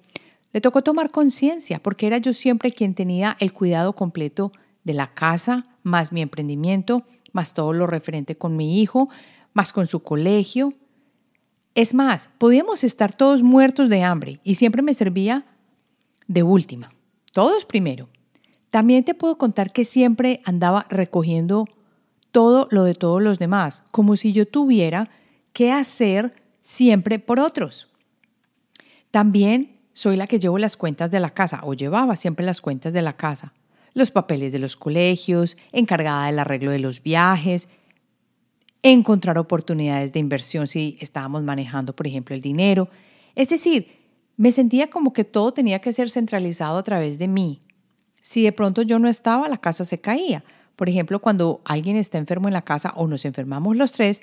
Le 0.51 0.63
tocó 0.63 0.83
tomar 0.83 1.11
conciencia 1.11 1.79
porque 1.79 2.07
era 2.07 2.17
yo 2.17 2.33
siempre 2.33 2.73
quien 2.73 2.95
tenía 2.95 3.37
el 3.39 3.53
cuidado 3.53 3.93
completo 3.93 4.51
de 4.83 4.95
la 4.95 5.13
casa, 5.13 5.67
más 5.83 6.11
mi 6.11 6.23
emprendimiento, 6.23 7.05
más 7.33 7.53
todo 7.53 7.75
lo 7.75 7.87
referente 7.87 8.37
con 8.37 8.57
mi 8.57 8.81
hijo, 8.81 9.11
más 9.53 9.75
con 9.75 9.87
su 9.87 10.01
colegio. 10.01 10.73
Es 11.75 11.93
más, 11.93 12.31
podíamos 12.39 12.83
estar 12.83 13.13
todos 13.13 13.43
muertos 13.43 13.91
de 13.91 14.03
hambre 14.03 14.41
y 14.43 14.55
siempre 14.55 14.81
me 14.81 14.95
servía 14.95 15.45
de 16.27 16.43
última. 16.43 16.93
Todos 17.33 17.67
primero. 17.67 18.09
También 18.71 19.05
te 19.05 19.15
puedo 19.15 19.37
contar 19.37 19.73
que 19.73 19.85
siempre 19.85 20.41
andaba 20.45 20.87
recogiendo 20.89 21.67
todo 22.33 22.69
lo 22.71 22.85
de 22.85 22.95
todos 22.95 23.23
los 23.23 23.39
demás, 23.39 23.83
como 23.91 24.17
si 24.17 24.33
yo 24.33 24.47
tuviera 24.47 25.11
que 25.59 25.73
hacer 25.73 26.35
siempre 26.61 27.19
por 27.19 27.41
otros. 27.41 27.89
También 29.11 29.81
soy 29.93 30.17
la 30.17 30.29
que 30.29 30.39
llevo 30.39 30.57
las 30.57 30.77
cuentas 30.77 31.11
de 31.11 31.19
la 31.19 31.31
casa 31.31 31.63
o 31.65 31.75
llevaba 31.75 32.15
siempre 32.15 32.47
las 32.47 32.61
cuentas 32.61 32.93
de 32.93 33.03
la 33.03 33.17
casa, 33.17 33.55
los 33.93 34.13
papeles 34.13 34.53
de 34.53 34.61
los 34.61 34.77
colegios, 34.77 35.57
encargada 35.73 36.27
del 36.27 36.39
arreglo 36.39 36.71
de 36.71 36.79
los 36.79 37.03
viajes, 37.03 37.69
encontrar 38.85 39.37
oportunidades 39.37 40.13
de 40.13 40.21
inversión 40.21 40.69
si 40.69 40.97
estábamos 41.01 41.43
manejando, 41.43 41.93
por 41.93 42.07
ejemplo, 42.07 42.37
el 42.37 42.41
dinero. 42.41 42.89
Es 43.35 43.49
decir, 43.49 43.89
me 44.37 44.53
sentía 44.53 44.91
como 44.91 45.13
que 45.13 45.25
todo 45.25 45.53
tenía 45.53 45.81
que 45.81 45.93
ser 45.93 46.09
centralizado 46.09 46.79
a 46.79 46.85
través 46.85 47.19
de 47.19 47.27
mí. 47.27 47.63
Si 48.23 48.45
de 48.45 48.53
pronto 48.53 48.83
yo 48.83 49.01
no 49.01 49.09
estaba, 49.09 49.49
la 49.49 49.59
casa 49.59 49.85
se 49.85 50.01
caía. 50.01 50.45
Por 50.77 50.89
ejemplo, 50.89 51.19
cuando 51.19 51.63
alguien 51.65 51.97
está 51.97 52.17
enfermo 52.17 52.47
en 52.47 52.55
la 52.55 52.63
casa 52.63 52.93
o 52.95 53.09
nos 53.09 53.25
enfermamos 53.25 53.75
los 53.75 53.91
tres, 53.91 54.23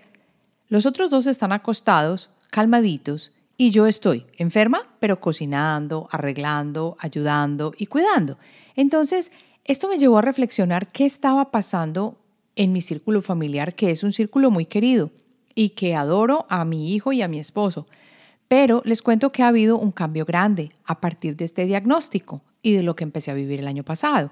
los 0.68 0.86
otros 0.86 1.10
dos 1.10 1.28
están 1.28 1.52
acostados, 1.52 2.30
calmaditos, 2.50 3.32
y 3.58 3.72
yo 3.72 3.88
estoy 3.88 4.26
enferma, 4.38 4.88
pero 5.00 5.20
cocinando, 5.20 6.10
arreglando, 6.12 6.98
ayudando 7.00 7.74
y 7.78 7.86
cuidando. 7.86 8.38
Entonces, 8.76 9.32
esto 9.64 9.88
me 9.88 9.98
llevó 9.98 10.18
a 10.18 10.22
reflexionar 10.22 10.92
qué 10.92 11.06
estaba 11.06 11.52
pasando 11.52 12.18
en 12.56 12.74
mi 12.74 12.82
círculo 12.82 13.22
familiar, 13.22 13.76
que 13.76 13.92
es 13.92 14.04
un 14.04 14.14
círculo 14.14 14.52
muy 14.52 14.66
querido 14.66 15.12
y 15.54 15.70
que 15.70 15.96
adoro 15.96 16.46
a 16.50 16.66
mi 16.66 16.94
hijo 16.94 17.14
y 17.14 17.22
a 17.22 17.28
mi 17.28 17.40
esposo. 17.40 17.88
Pero 18.48 18.82
les 18.86 19.02
cuento 19.02 19.32
que 19.32 19.44
ha 19.44 19.48
habido 19.48 19.78
un 19.78 19.92
cambio 19.92 20.26
grande 20.26 20.72
a 20.86 21.00
partir 21.00 21.36
de 21.36 21.46
este 21.46 21.66
diagnóstico 21.66 22.42
y 22.62 22.74
de 22.74 22.84
lo 22.84 22.96
que 22.96 23.04
empecé 23.04 23.32
a 23.32 23.36
vivir 23.36 23.60
el 23.60 23.68
año 23.68 23.84
pasado. 23.84 24.32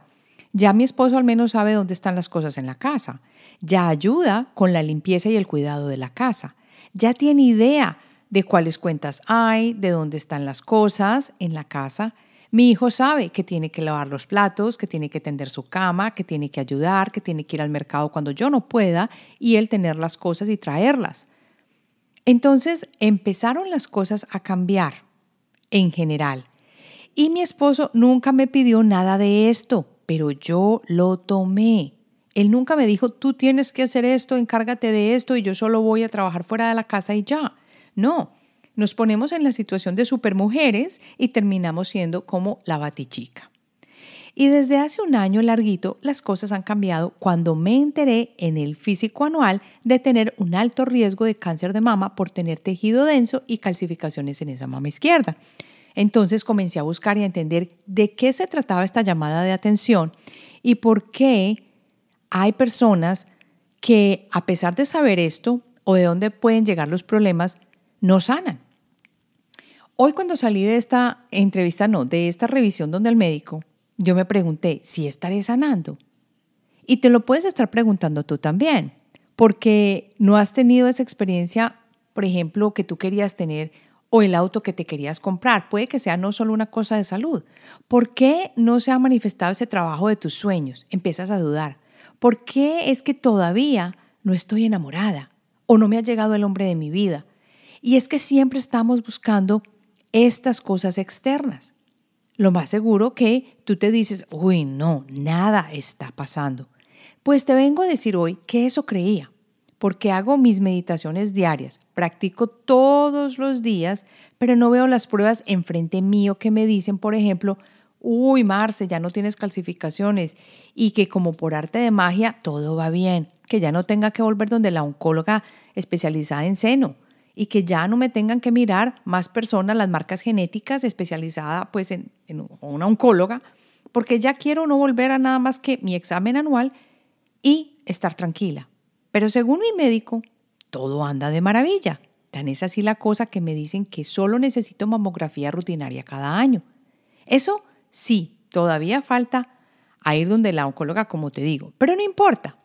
Ya 0.53 0.71
mi 0.71 0.83
esposo 0.83 1.17
al 1.17 1.23
menos 1.23 1.51
sabe 1.51 1.73
dónde 1.73 1.93
están 1.93 2.15
las 2.15 2.29
cosas 2.29 2.57
en 2.57 2.67
la 2.67 2.75
casa. 2.75 3.21
Ya 3.59 3.87
ayuda 3.87 4.51
con 4.53 4.71
la 4.71 4.83
limpieza 4.83 5.29
y 5.29 5.35
el 5.35 5.47
cuidado 5.47 5.87
de 5.87 5.97
la 5.97 6.09
casa. 6.09 6.55
Ya 6.93 7.13
tiene 7.15 7.41
idea 7.41 7.97
de 8.29 8.43
cuáles 8.43 8.77
cuentas 8.77 9.21
hay, 9.25 9.73
de 9.73 9.89
dónde 9.89 10.17
están 10.17 10.45
las 10.45 10.61
cosas 10.61 11.33
en 11.39 11.53
la 11.55 11.63
casa. 11.63 12.13
Mi 12.51 12.69
hijo 12.69 12.91
sabe 12.91 13.29
que 13.29 13.43
tiene 13.43 13.71
que 13.71 13.81
lavar 13.81 14.07
los 14.07 14.27
platos, 14.27 14.77
que 14.77 14.85
tiene 14.85 15.09
que 15.09 15.19
tender 15.19 15.49
su 15.49 15.63
cama, 15.63 16.13
que 16.13 16.23
tiene 16.23 16.49
que 16.49 16.59
ayudar, 16.59 17.11
que 17.11 17.19
tiene 17.19 17.45
que 17.45 17.55
ir 17.55 17.61
al 17.63 17.69
mercado 17.69 18.11
cuando 18.11 18.29
yo 18.29 18.51
no 18.51 18.69
pueda 18.69 19.09
y 19.39 19.55
él 19.55 19.69
tener 19.69 19.95
las 19.95 20.17
cosas 20.17 20.49
y 20.49 20.57
traerlas. 20.57 21.25
Entonces 22.25 22.87
empezaron 22.99 23.71
las 23.71 23.87
cosas 23.87 24.27
a 24.29 24.39
cambiar 24.39 25.03
en 25.71 25.91
general. 25.91 26.45
Y 27.15 27.31
mi 27.31 27.41
esposo 27.41 27.89
nunca 27.93 28.31
me 28.31 28.45
pidió 28.45 28.83
nada 28.83 29.17
de 29.17 29.49
esto, 29.49 29.87
pero 30.05 30.31
yo 30.31 30.81
lo 30.87 31.17
tomé. 31.17 31.93
Él 32.33 32.49
nunca 32.49 32.75
me 32.75 32.87
dijo, 32.87 33.09
tú 33.09 33.33
tienes 33.33 33.73
que 33.73 33.83
hacer 33.83 34.05
esto, 34.05 34.37
encárgate 34.37 34.91
de 34.91 35.15
esto 35.15 35.35
y 35.35 35.41
yo 35.41 35.53
solo 35.53 35.81
voy 35.81 36.03
a 36.03 36.09
trabajar 36.09 36.43
fuera 36.43 36.69
de 36.69 36.75
la 36.75 36.85
casa 36.85 37.13
y 37.13 37.23
ya. 37.23 37.55
No, 37.95 38.31
nos 38.75 38.95
ponemos 38.95 39.31
en 39.31 39.43
la 39.43 39.51
situación 39.51 39.95
de 39.95 40.05
supermujeres 40.05 41.01
y 41.17 41.29
terminamos 41.29 41.89
siendo 41.89 42.25
como 42.25 42.59
la 42.65 42.77
batichica. 42.77 43.51
Y 44.35 44.47
desde 44.47 44.77
hace 44.77 44.99
un 45.01 45.13
año 45.13 45.43
larguito 45.43 45.99
las 46.01 46.23
cosas 46.23 46.51
han 46.51 46.63
cambiado 46.63 47.11
cuando 47.19 47.53
me 47.53 47.75
enteré 47.75 48.33
en 48.39 48.57
el 48.57 48.75
físico 48.75 49.25
anual 49.25 49.61
de 49.83 49.99
tener 49.99 50.33
un 50.37 50.55
alto 50.55 50.85
riesgo 50.85 51.25
de 51.25 51.35
cáncer 51.35 51.71
de 51.71 51.81
mama 51.81 52.15
por 52.15 52.31
tener 52.31 52.57
tejido 52.57 53.05
denso 53.05 53.43
y 53.45 53.59
calcificaciones 53.59 54.41
en 54.41 54.49
esa 54.49 54.65
mama 54.65 54.87
izquierda. 54.87 55.37
Entonces 55.95 56.43
comencé 56.43 56.79
a 56.79 56.83
buscar 56.83 57.17
y 57.17 57.23
a 57.23 57.25
entender 57.25 57.77
de 57.85 58.15
qué 58.15 58.33
se 58.33 58.47
trataba 58.47 58.83
esta 58.83 59.01
llamada 59.01 59.43
de 59.43 59.51
atención 59.51 60.11
y 60.61 60.75
por 60.75 61.11
qué 61.11 61.71
hay 62.29 62.51
personas 62.53 63.27
que 63.79 64.27
a 64.31 64.45
pesar 64.45 64.75
de 64.75 64.85
saber 64.85 65.19
esto 65.19 65.61
o 65.83 65.95
de 65.95 66.03
dónde 66.03 66.31
pueden 66.31 66.65
llegar 66.65 66.87
los 66.87 67.03
problemas, 67.03 67.57
no 68.01 68.19
sanan. 68.19 68.59
Hoy 69.95 70.13
cuando 70.13 70.35
salí 70.35 70.63
de 70.63 70.77
esta 70.77 71.25
entrevista, 71.29 71.87
no, 71.87 72.05
de 72.05 72.27
esta 72.27 72.47
revisión 72.47 72.89
donde 72.89 73.09
el 73.09 73.15
médico, 73.15 73.63
yo 73.97 74.15
me 74.15 74.25
pregunté 74.25 74.81
si 74.83 75.05
estaré 75.05 75.43
sanando. 75.43 75.97
Y 76.87 76.97
te 76.97 77.09
lo 77.09 77.25
puedes 77.25 77.45
estar 77.45 77.69
preguntando 77.69 78.23
tú 78.23 78.37
también, 78.37 78.93
porque 79.35 80.13
no 80.17 80.37
has 80.37 80.53
tenido 80.53 80.87
esa 80.87 81.03
experiencia, 81.03 81.79
por 82.13 82.25
ejemplo, 82.25 82.73
que 82.73 82.83
tú 82.83 82.97
querías 82.97 83.35
tener 83.35 83.71
o 84.15 84.21
el 84.21 84.35
auto 84.35 84.61
que 84.61 84.73
te 84.73 84.85
querías 84.85 85.19
comprar. 85.19 85.69
Puede 85.69 85.87
que 85.87 85.97
sea 85.97 86.17
no 86.17 86.31
solo 86.31 86.53
una 86.53 86.67
cosa 86.67 86.95
de 86.95 87.03
salud. 87.03 87.43
¿Por 87.87 88.13
qué 88.13 88.51
no 88.55 88.79
se 88.79 88.91
ha 88.91 88.99
manifestado 88.99 89.53
ese 89.53 89.65
trabajo 89.65 90.07
de 90.07 90.15
tus 90.15 90.35
sueños? 90.35 90.85
Empiezas 90.91 91.31
a 91.31 91.39
dudar. 91.39 91.79
¿Por 92.19 92.45
qué 92.45 92.91
es 92.91 93.01
que 93.01 93.15
todavía 93.15 93.97
no 94.21 94.35
estoy 94.35 94.65
enamorada 94.65 95.31
o 95.65 95.79
no 95.79 95.87
me 95.87 95.97
ha 95.97 96.01
llegado 96.01 96.35
el 96.35 96.43
hombre 96.43 96.65
de 96.65 96.75
mi 96.75 96.91
vida? 96.91 97.25
Y 97.81 97.95
es 97.95 98.07
que 98.07 98.19
siempre 98.19 98.59
estamos 98.59 99.01
buscando 99.01 99.63
estas 100.11 100.61
cosas 100.61 100.99
externas. 100.99 101.73
Lo 102.35 102.51
más 102.51 102.69
seguro 102.69 103.15
que 103.15 103.57
tú 103.63 103.77
te 103.77 103.89
dices, 103.89 104.27
uy, 104.29 104.63
no, 104.63 105.07
nada 105.09 105.69
está 105.73 106.11
pasando. 106.11 106.69
Pues 107.23 107.45
te 107.45 107.55
vengo 107.55 107.81
a 107.81 107.87
decir 107.87 108.15
hoy 108.15 108.37
que 108.45 108.67
eso 108.67 108.85
creía, 108.85 109.31
porque 109.83 110.13
hago 110.13 110.37
mis 110.37 110.61
meditaciones 110.61 111.33
diarias, 111.33 111.81
practico 111.93 112.47
todos 112.47 113.37
los 113.37 113.61
días, 113.61 114.05
pero 114.37 114.55
no 114.55 114.69
veo 114.69 114.87
las 114.87 115.07
pruebas 115.07 115.43
enfrente 115.45 116.01
mío 116.01 116.35
que 116.35 116.51
me 116.51 116.65
dicen, 116.65 116.97
por 116.97 117.15
ejemplo, 117.15 117.57
uy, 117.99 118.45
Marce, 118.45 118.87
ya 118.87 119.01
no 119.01 119.11
tienes 119.11 119.35
calcificaciones 119.35 120.37
y 120.73 120.91
que 120.91 121.09
como 121.09 121.33
por 121.33 121.53
arte 121.53 121.79
de 121.79 121.91
magia 121.91 122.37
todo 122.41 122.77
va 122.77 122.91
bien, 122.91 123.27
que 123.49 123.59
ya 123.59 123.73
no 123.73 123.85
tenga 123.85 124.11
que 124.11 124.21
volver 124.21 124.47
donde 124.47 124.71
la 124.71 124.83
oncóloga 124.83 125.43
especializada 125.75 126.45
en 126.45 126.55
seno 126.55 126.95
y 127.35 127.47
que 127.47 127.65
ya 127.65 127.85
no 127.89 127.97
me 127.97 128.07
tengan 128.07 128.39
que 128.39 128.53
mirar 128.53 129.01
más 129.03 129.27
personas 129.27 129.75
las 129.75 129.89
marcas 129.89 130.21
genéticas 130.21 130.85
especializadas 130.85 131.67
pues 131.73 131.91
en, 131.91 132.09
una 132.61 132.87
oncóloga, 132.87 133.41
porque 133.91 134.17
ya 134.17 134.35
quiero 134.35 134.65
no 134.65 134.77
volver 134.77 135.11
a 135.11 135.19
nada 135.19 135.39
más 135.39 135.59
que 135.59 135.77
mi 135.81 135.93
examen 135.93 136.37
anual 136.37 136.71
y 137.41 137.81
estar 137.85 138.15
tranquila. 138.15 138.69
Pero 139.13 139.29
según 139.29 139.59
mi 139.59 139.71
médico, 139.77 140.21
todo 140.71 141.05
anda 141.05 141.29
de 141.29 141.39
maravilla. 141.39 142.01
Tan 142.31 142.49
es 142.49 142.63
así 142.63 142.81
la 142.81 142.95
cosa 142.95 143.27
que 143.27 143.39
me 143.39 143.55
dicen 143.55 143.85
que 143.85 144.03
solo 144.03 144.39
necesito 144.39 144.87
mamografía 144.87 145.51
rutinaria 145.51 146.03
cada 146.03 146.37
año. 146.37 146.63
Eso 147.25 147.63
sí, 147.91 148.35
todavía 148.49 149.01
falta 149.01 149.47
ir 150.13 150.27
donde 150.27 150.51
la 150.51 150.67
oncóloga, 150.67 151.05
como 151.05 151.31
te 151.31 151.41
digo, 151.41 151.71
pero 151.77 151.95
no 151.95 152.01
importa. 152.01 152.57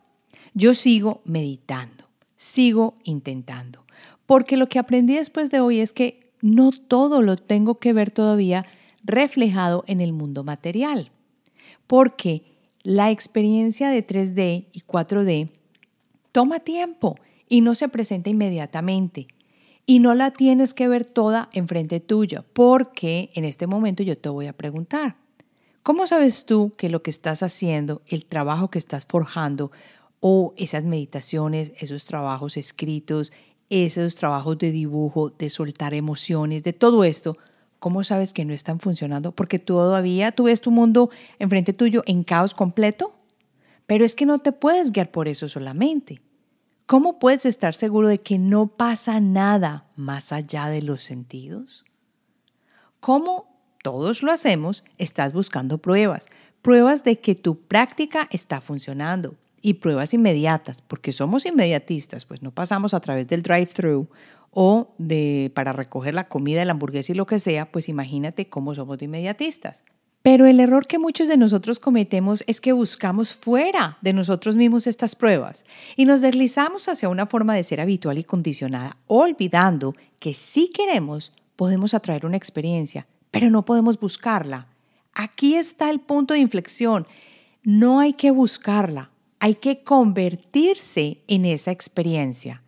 Yo 0.53 0.73
sigo 0.73 1.21
meditando, 1.23 2.09
sigo 2.35 2.97
intentando 3.05 3.85
porque 4.29 4.57
lo 4.57 4.69
que 4.69 4.77
aprendí 4.77 5.15
después 5.15 5.49
de 5.49 5.59
hoy 5.59 5.79
es 5.79 5.91
que 5.91 6.31
no 6.39 6.69
todo 6.71 7.23
lo 7.23 7.35
tengo 7.35 7.79
que 7.79 7.93
ver 7.93 8.11
todavía 8.11 8.63
reflejado 9.03 9.83
en 9.87 10.01
el 10.01 10.13
mundo 10.13 10.43
material, 10.43 11.09
porque 11.87 12.43
la 12.83 13.09
experiencia 13.09 13.89
de 13.89 14.05
3D 14.05 14.67
y 14.71 14.81
4D 14.81 15.49
toma 16.31 16.59
tiempo 16.59 17.15
y 17.47 17.61
no 17.61 17.75
se 17.75 17.89
presenta 17.89 18.29
inmediatamente. 18.29 19.27
Y 19.85 19.99
no 19.99 20.13
la 20.13 20.31
tienes 20.31 20.73
que 20.73 20.87
ver 20.87 21.03
toda 21.03 21.49
enfrente 21.51 21.99
tuya, 21.99 22.45
porque 22.53 23.31
en 23.33 23.45
este 23.45 23.65
momento 23.65 24.03
yo 24.03 24.17
te 24.17 24.29
voy 24.29 24.45
a 24.45 24.53
preguntar, 24.53 25.15
¿cómo 25.81 26.05
sabes 26.05 26.45
tú 26.45 26.71
que 26.77 26.89
lo 26.89 27.01
que 27.01 27.09
estás 27.09 27.41
haciendo, 27.41 28.03
el 28.07 28.25
trabajo 28.25 28.69
que 28.69 28.77
estás 28.77 29.07
forjando, 29.07 29.71
o 30.19 30.53
esas 30.57 30.83
meditaciones, 30.83 31.71
esos 31.79 32.05
trabajos 32.05 32.57
escritos, 32.57 33.31
esos 33.69 34.15
trabajos 34.15 34.57
de 34.57 34.71
dibujo, 34.71 35.29
de 35.29 35.49
soltar 35.49 35.93
emociones, 35.93 36.63
de 36.63 36.73
todo 36.73 37.03
esto, 37.03 37.37
¿cómo 37.79 38.03
sabes 38.03 38.33
que 38.33 38.45
no 38.45 38.53
están 38.53 38.79
funcionando? 38.79 39.31
Porque 39.31 39.59
todavía 39.59 40.31
tú 40.31 40.43
ves 40.43 40.61
tu 40.61 40.71
mundo 40.71 41.09
enfrente 41.39 41.73
tuyo 41.73 42.03
en 42.05 42.23
caos 42.23 42.53
completo. 42.53 43.13
Pero 43.89 44.05
es 44.05 44.13
que 44.13 44.27
no 44.27 44.37
te 44.37 44.51
puedes 44.51 44.91
guiar 44.91 45.09
por 45.09 45.27
eso 45.27 45.49
solamente. 45.49 46.21
¿Cómo 46.85 47.17
puedes 47.17 47.47
estar 47.47 47.73
seguro 47.73 48.07
de 48.07 48.19
que 48.19 48.37
no 48.37 48.67
pasa 48.67 49.19
nada 49.19 49.87
más 49.95 50.31
allá 50.31 50.67
de 50.67 50.83
los 50.83 51.03
sentidos? 51.03 51.85
¿Cómo 52.99 53.47
todos 53.81 54.21
lo 54.21 54.31
hacemos, 54.31 54.83
estás 54.99 55.33
buscando 55.33 55.79
pruebas, 55.79 56.27
pruebas 56.61 57.03
de 57.03 57.19
que 57.19 57.33
tu 57.33 57.61
práctica 57.61 58.27
está 58.31 58.61
funcionando, 58.61 59.35
y 59.61 59.75
pruebas 59.75 60.13
inmediatas, 60.13 60.81
porque 60.81 61.11
somos 61.11 61.45
inmediatistas, 61.45 62.25
pues 62.25 62.41
no 62.41 62.51
pasamos 62.51 62.93
a 62.93 62.99
través 62.99 63.27
del 63.27 63.41
drive-thru 63.41 64.07
o 64.51 64.93
de 64.99 65.51
para 65.55 65.73
recoger 65.73 66.13
la 66.13 66.27
comida, 66.27 66.61
el 66.61 66.69
hamburguesa 66.69 67.11
y 67.11 67.15
lo 67.15 67.25
que 67.25 67.39
sea, 67.39 67.71
pues 67.71 67.89
imagínate 67.89 68.49
cómo 68.49 68.73
somos 68.75 69.01
inmediatistas. 69.01 69.83
Pero 70.21 70.47
el 70.47 70.59
error 70.59 70.85
que 70.85 70.99
muchos 70.99 71.29
de 71.29 71.37
nosotros 71.37 71.79
cometemos 71.79 72.43
es 72.45 72.59
que 72.59 72.73
buscamos 72.73 73.33
fuera 73.33 73.97
de 74.01 74.11
nosotros 74.11 74.57
mismos 74.57 74.85
estas 74.85 75.15
pruebas 75.15 75.65
y 75.95 76.05
nos 76.05 76.21
deslizamos 76.21 76.89
hacia 76.89 77.07
una 77.07 77.25
forma 77.25 77.55
de 77.55 77.63
ser 77.63 77.79
habitual 77.79 78.17
y 78.17 78.25
condicionada, 78.25 78.97
olvidando 79.07 79.95
que 80.19 80.33
si 80.33 80.69
queremos 80.69 81.31
podemos 81.55 81.93
atraer 81.93 82.25
una 82.25 82.37
experiencia, 82.37 83.07
pero 83.31 83.49
no 83.49 83.63
podemos 83.63 83.99
buscarla. 83.99 84.67
Aquí 85.13 85.55
está 85.55 85.89
el 85.89 85.99
punto 85.99 86.33
de 86.33 86.41
inflexión. 86.41 87.07
No 87.63 87.99
hay 87.99 88.13
que 88.13 88.31
buscarla, 88.31 89.11
hay 89.39 89.55
que 89.55 89.83
convertirse 89.83 91.21
en 91.27 91.45
esa 91.45 91.71
experiencia. 91.71 92.61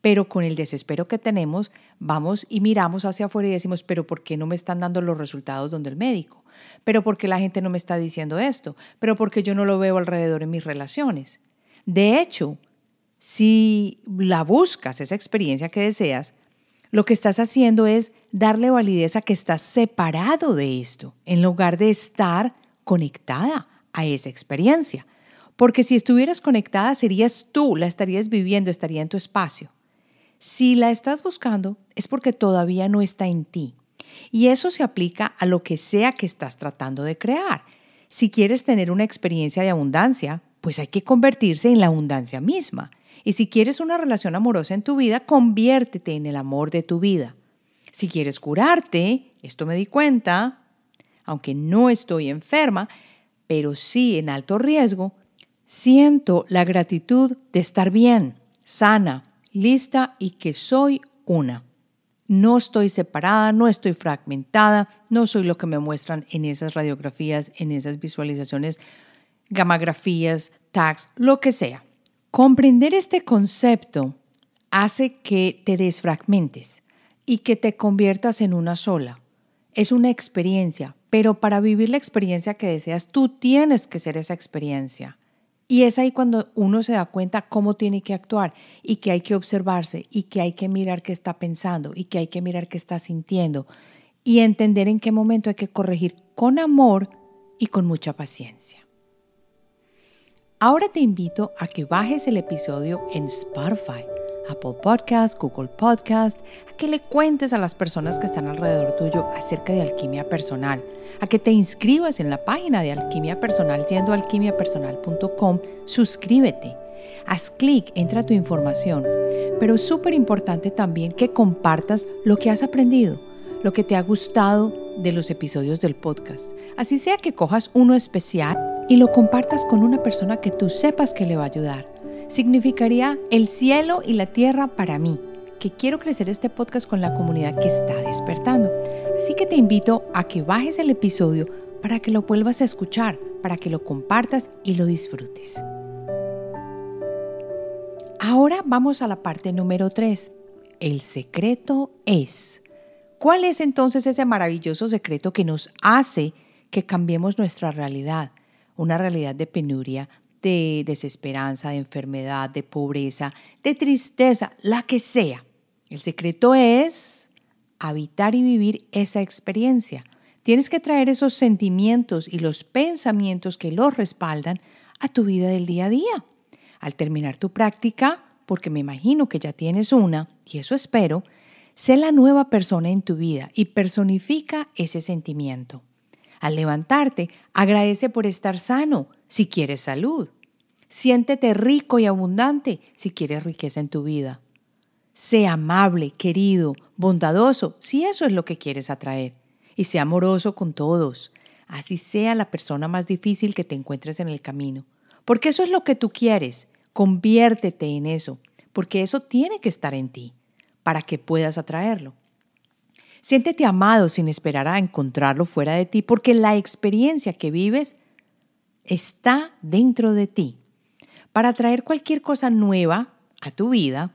Pero 0.00 0.28
con 0.28 0.44
el 0.44 0.56
desespero 0.56 1.08
que 1.08 1.18
tenemos, 1.18 1.70
vamos 1.98 2.46
y 2.48 2.60
miramos 2.60 3.04
hacia 3.04 3.26
afuera 3.26 3.48
y 3.48 3.52
decimos, 3.52 3.82
pero 3.82 4.06
¿por 4.06 4.22
qué 4.22 4.36
no 4.36 4.46
me 4.46 4.54
están 4.54 4.80
dando 4.80 5.00
los 5.00 5.18
resultados 5.18 5.70
donde 5.70 5.90
el 5.90 5.96
médico? 5.96 6.37
Pero 6.88 7.02
porque 7.02 7.28
la 7.28 7.38
gente 7.38 7.60
no 7.60 7.68
me 7.68 7.76
está 7.76 7.98
diciendo 7.98 8.38
esto, 8.38 8.74
pero 8.98 9.14
porque 9.14 9.42
yo 9.42 9.54
no 9.54 9.66
lo 9.66 9.78
veo 9.78 9.98
alrededor 9.98 10.42
en 10.42 10.48
mis 10.48 10.64
relaciones. 10.64 11.38
De 11.84 12.18
hecho, 12.18 12.56
si 13.18 14.00
la 14.16 14.42
buscas, 14.42 15.02
esa 15.02 15.14
experiencia 15.14 15.68
que 15.68 15.82
deseas, 15.82 16.32
lo 16.90 17.04
que 17.04 17.12
estás 17.12 17.40
haciendo 17.40 17.86
es 17.86 18.12
darle 18.32 18.70
validez 18.70 19.16
a 19.16 19.20
que 19.20 19.34
estás 19.34 19.60
separado 19.60 20.54
de 20.54 20.80
esto, 20.80 21.14
en 21.26 21.42
lugar 21.42 21.76
de 21.76 21.90
estar 21.90 22.54
conectada 22.84 23.68
a 23.92 24.06
esa 24.06 24.30
experiencia. 24.30 25.06
Porque 25.56 25.82
si 25.82 25.94
estuvieras 25.94 26.40
conectada, 26.40 26.94
serías 26.94 27.48
tú, 27.52 27.76
la 27.76 27.86
estarías 27.86 28.30
viviendo, 28.30 28.70
estaría 28.70 29.02
en 29.02 29.10
tu 29.10 29.18
espacio. 29.18 29.70
Si 30.38 30.74
la 30.74 30.90
estás 30.90 31.22
buscando, 31.22 31.76
es 31.96 32.08
porque 32.08 32.32
todavía 32.32 32.88
no 32.88 33.02
está 33.02 33.26
en 33.26 33.44
ti. 33.44 33.74
Y 34.30 34.48
eso 34.48 34.70
se 34.70 34.82
aplica 34.82 35.26
a 35.38 35.46
lo 35.46 35.62
que 35.62 35.76
sea 35.76 36.12
que 36.12 36.26
estás 36.26 36.56
tratando 36.56 37.02
de 37.02 37.18
crear. 37.18 37.64
Si 38.08 38.30
quieres 38.30 38.64
tener 38.64 38.90
una 38.90 39.04
experiencia 39.04 39.62
de 39.62 39.70
abundancia, 39.70 40.42
pues 40.60 40.78
hay 40.78 40.86
que 40.86 41.02
convertirse 41.02 41.68
en 41.68 41.80
la 41.80 41.86
abundancia 41.86 42.40
misma. 42.40 42.90
Y 43.24 43.34
si 43.34 43.48
quieres 43.48 43.80
una 43.80 43.98
relación 43.98 44.34
amorosa 44.34 44.74
en 44.74 44.82
tu 44.82 44.96
vida, 44.96 45.20
conviértete 45.20 46.14
en 46.14 46.26
el 46.26 46.36
amor 46.36 46.70
de 46.70 46.82
tu 46.82 47.00
vida. 47.00 47.34
Si 47.92 48.08
quieres 48.08 48.40
curarte, 48.40 49.32
esto 49.42 49.66
me 49.66 49.74
di 49.74 49.86
cuenta, 49.86 50.62
aunque 51.24 51.54
no 51.54 51.90
estoy 51.90 52.28
enferma, 52.28 52.88
pero 53.46 53.74
sí 53.74 54.18
en 54.18 54.30
alto 54.30 54.58
riesgo, 54.58 55.14
siento 55.66 56.46
la 56.48 56.64
gratitud 56.64 57.36
de 57.52 57.60
estar 57.60 57.90
bien, 57.90 58.34
sana, 58.64 59.24
lista 59.52 60.16
y 60.18 60.30
que 60.30 60.54
soy 60.54 61.00
una. 61.26 61.64
No 62.28 62.58
estoy 62.58 62.90
separada, 62.90 63.52
no 63.52 63.66
estoy 63.68 63.94
fragmentada, 63.94 64.88
no 65.08 65.26
soy 65.26 65.44
lo 65.44 65.56
que 65.56 65.66
me 65.66 65.78
muestran 65.78 66.26
en 66.30 66.44
esas 66.44 66.74
radiografías, 66.74 67.50
en 67.56 67.72
esas 67.72 67.98
visualizaciones, 67.98 68.78
gamografías, 69.48 70.52
tags, 70.70 71.08
lo 71.16 71.40
que 71.40 71.52
sea. 71.52 71.82
Comprender 72.30 72.92
este 72.92 73.24
concepto 73.24 74.14
hace 74.70 75.14
que 75.20 75.62
te 75.64 75.78
desfragmentes 75.78 76.82
y 77.24 77.38
que 77.38 77.56
te 77.56 77.76
conviertas 77.76 78.42
en 78.42 78.52
una 78.52 78.76
sola. 78.76 79.20
Es 79.74 79.90
una 79.90 80.10
experiencia, 80.10 80.96
pero 81.08 81.40
para 81.40 81.60
vivir 81.60 81.88
la 81.88 81.96
experiencia 81.96 82.54
que 82.54 82.66
deseas, 82.66 83.06
tú 83.06 83.30
tienes 83.30 83.86
que 83.86 83.98
ser 83.98 84.18
esa 84.18 84.34
experiencia. 84.34 85.16
Y 85.70 85.82
es 85.82 85.98
ahí 85.98 86.12
cuando 86.12 86.48
uno 86.54 86.82
se 86.82 86.92
da 86.92 87.04
cuenta 87.04 87.42
cómo 87.42 87.74
tiene 87.74 88.00
que 88.00 88.14
actuar 88.14 88.54
y 88.82 88.96
que 88.96 89.10
hay 89.10 89.20
que 89.20 89.34
observarse 89.34 90.06
y 90.10 90.24
que 90.24 90.40
hay 90.40 90.54
que 90.54 90.66
mirar 90.66 91.02
qué 91.02 91.12
está 91.12 91.38
pensando 91.38 91.92
y 91.94 92.04
que 92.04 92.18
hay 92.18 92.28
que 92.28 92.40
mirar 92.40 92.68
qué 92.68 92.78
está 92.78 92.98
sintiendo 92.98 93.66
y 94.24 94.38
entender 94.38 94.88
en 94.88 94.98
qué 94.98 95.12
momento 95.12 95.50
hay 95.50 95.56
que 95.56 95.68
corregir 95.68 96.16
con 96.34 96.58
amor 96.58 97.10
y 97.58 97.66
con 97.66 97.84
mucha 97.84 98.14
paciencia. 98.14 98.86
Ahora 100.58 100.88
te 100.88 101.00
invito 101.00 101.52
a 101.58 101.66
que 101.66 101.84
bajes 101.84 102.26
el 102.26 102.38
episodio 102.38 103.06
en 103.12 103.24
Spotify 103.24 104.04
Apple 104.48 104.74
Podcast, 104.82 105.38
Google 105.38 105.68
Podcast, 105.68 106.38
a 106.72 106.76
que 106.76 106.88
le 106.88 107.00
cuentes 107.00 107.52
a 107.52 107.58
las 107.58 107.74
personas 107.74 108.18
que 108.18 108.26
están 108.26 108.46
alrededor 108.46 108.96
tuyo 108.96 109.26
acerca 109.36 109.72
de 109.72 109.82
alquimia 109.82 110.28
personal, 110.28 110.82
a 111.20 111.26
que 111.26 111.38
te 111.38 111.50
inscribas 111.50 112.20
en 112.20 112.30
la 112.30 112.44
página 112.44 112.82
de 112.82 112.92
alquimia 112.92 113.40
personal 113.40 113.84
yendo 113.86 114.12
a 114.12 114.16
alquimiapersonal.com, 114.16 115.58
suscríbete. 115.84 116.76
Haz 117.26 117.50
clic, 117.50 117.92
entra 117.94 118.22
tu 118.22 118.32
información, 118.32 119.04
pero 119.60 119.74
es 119.74 119.82
súper 119.82 120.14
importante 120.14 120.70
también 120.70 121.12
que 121.12 121.32
compartas 121.32 122.06
lo 122.24 122.36
que 122.36 122.50
has 122.50 122.62
aprendido, 122.62 123.20
lo 123.62 123.72
que 123.72 123.84
te 123.84 123.96
ha 123.96 124.02
gustado 124.02 124.72
de 124.98 125.12
los 125.12 125.30
episodios 125.30 125.80
del 125.80 125.94
podcast. 125.94 126.52
Así 126.76 126.98
sea 126.98 127.16
que 127.16 127.34
cojas 127.34 127.70
uno 127.74 127.94
especial 127.94 128.56
y 128.88 128.96
lo 128.96 129.12
compartas 129.12 129.66
con 129.66 129.82
una 129.82 130.02
persona 130.02 130.38
que 130.38 130.50
tú 130.50 130.68
sepas 130.68 131.12
que 131.12 131.26
le 131.26 131.36
va 131.36 131.42
a 131.42 131.46
ayudar 131.46 131.97
significaría 132.28 133.18
el 133.30 133.48
cielo 133.48 134.02
y 134.04 134.12
la 134.12 134.26
tierra 134.26 134.68
para 134.68 134.98
mí, 134.98 135.20
que 135.58 135.70
quiero 135.70 135.98
crecer 135.98 136.28
este 136.28 136.50
podcast 136.50 136.88
con 136.88 137.00
la 137.00 137.14
comunidad 137.14 137.58
que 137.58 137.68
está 137.68 137.96
despertando. 137.96 138.70
Así 139.18 139.34
que 139.34 139.46
te 139.46 139.56
invito 139.56 140.04
a 140.14 140.24
que 140.24 140.42
bajes 140.42 140.78
el 140.78 140.90
episodio 140.90 141.46
para 141.82 142.00
que 142.00 142.10
lo 142.10 142.22
vuelvas 142.22 142.60
a 142.60 142.64
escuchar, 142.64 143.18
para 143.42 143.56
que 143.56 143.70
lo 143.70 143.82
compartas 143.82 144.48
y 144.62 144.74
lo 144.74 144.86
disfrutes. 144.86 145.62
Ahora 148.20 148.62
vamos 148.64 149.00
a 149.02 149.08
la 149.08 149.22
parte 149.22 149.52
número 149.52 149.90
3. 149.90 150.32
El 150.80 151.00
secreto 151.00 151.90
es. 152.04 152.62
¿Cuál 153.18 153.44
es 153.44 153.60
entonces 153.60 154.06
ese 154.06 154.24
maravilloso 154.24 154.88
secreto 154.88 155.32
que 155.32 155.44
nos 155.44 155.70
hace 155.82 156.34
que 156.70 156.84
cambiemos 156.84 157.38
nuestra 157.38 157.72
realidad? 157.72 158.32
Una 158.76 158.98
realidad 158.98 159.34
de 159.34 159.46
penuria, 159.46 160.08
de 160.42 160.82
desesperanza, 160.86 161.70
de 161.70 161.76
enfermedad, 161.76 162.50
de 162.50 162.62
pobreza, 162.62 163.32
de 163.62 163.74
tristeza, 163.74 164.52
la 164.62 164.82
que 164.82 165.00
sea. 165.00 165.44
El 165.90 166.00
secreto 166.00 166.54
es 166.54 167.28
habitar 167.78 168.34
y 168.34 168.42
vivir 168.42 168.86
esa 168.92 169.22
experiencia. 169.22 170.04
Tienes 170.42 170.70
que 170.70 170.80
traer 170.80 171.08
esos 171.08 171.34
sentimientos 171.34 172.28
y 172.28 172.38
los 172.38 172.64
pensamientos 172.64 173.58
que 173.58 173.72
los 173.72 173.96
respaldan 173.96 174.60
a 175.00 175.08
tu 175.08 175.24
vida 175.24 175.48
del 175.48 175.66
día 175.66 175.86
a 175.86 175.90
día. 175.90 176.24
Al 176.80 176.94
terminar 176.94 177.36
tu 177.36 177.50
práctica, 177.50 178.24
porque 178.46 178.70
me 178.70 178.80
imagino 178.80 179.28
que 179.28 179.38
ya 179.38 179.52
tienes 179.52 179.92
una, 179.92 180.28
y 180.46 180.58
eso 180.58 180.74
espero, 180.74 181.24
sé 181.74 181.96
la 181.96 182.12
nueva 182.12 182.48
persona 182.50 182.88
en 182.88 183.02
tu 183.02 183.16
vida 183.16 183.50
y 183.54 183.66
personifica 183.66 184.68
ese 184.74 185.00
sentimiento. 185.00 185.82
Al 186.40 186.56
levantarte, 186.56 187.30
agradece 187.52 188.08
por 188.08 188.26
estar 188.26 188.58
sano, 188.58 189.08
si 189.26 189.46
quieres 189.46 189.82
salud. 189.82 190.28
Siéntete 190.88 191.52
rico 191.54 191.98
y 191.98 192.06
abundante 192.06 192.80
si 192.96 193.10
quieres 193.10 193.44
riqueza 193.44 193.80
en 193.80 193.88
tu 193.88 194.02
vida. 194.02 194.40
Sé 195.12 195.46
amable, 195.46 196.12
querido, 196.12 196.74
bondadoso, 196.96 197.74
si 197.78 198.04
eso 198.04 198.24
es 198.24 198.32
lo 198.32 198.44
que 198.44 198.56
quieres 198.56 198.88
atraer. 198.88 199.34
Y 199.76 199.84
sé 199.84 199.98
amoroso 199.98 200.54
con 200.54 200.72
todos, 200.72 201.32
así 201.66 201.96
sea 201.96 202.34
la 202.34 202.50
persona 202.50 202.88
más 202.88 203.06
difícil 203.06 203.54
que 203.54 203.64
te 203.64 203.74
encuentres 203.74 204.20
en 204.20 204.28
el 204.28 204.40
camino. 204.40 204.84
Porque 205.24 205.50
eso 205.50 205.62
es 205.62 205.70
lo 205.70 205.84
que 205.84 205.94
tú 205.94 206.10
quieres. 206.10 206.68
Conviértete 206.92 207.86
en 207.86 208.06
eso, 208.06 208.38
porque 208.72 209.02
eso 209.02 209.20
tiene 209.20 209.60
que 209.60 209.68
estar 209.68 209.92
en 209.92 210.08
ti, 210.08 210.32
para 210.82 211.02
que 211.02 211.18
puedas 211.18 211.58
atraerlo. 211.58 212.14
Siéntete 213.20 213.64
amado 213.64 214.08
sin 214.08 214.28
esperar 214.28 214.68
a 214.68 214.78
encontrarlo 214.78 215.44
fuera 215.44 215.74
de 215.74 215.86
ti, 215.86 216.02
porque 216.02 216.34
la 216.34 216.56
experiencia 216.56 217.32
que 217.32 217.50
vives 217.50 217.96
está 218.84 219.52
dentro 219.62 220.12
de 220.12 220.26
ti. 220.26 220.56
Para 221.32 221.52
traer 221.52 221.84
cualquier 221.84 222.22
cosa 222.22 222.50
nueva 222.50 223.14
a 223.40 223.50
tu 223.50 223.70
vida, 223.70 224.12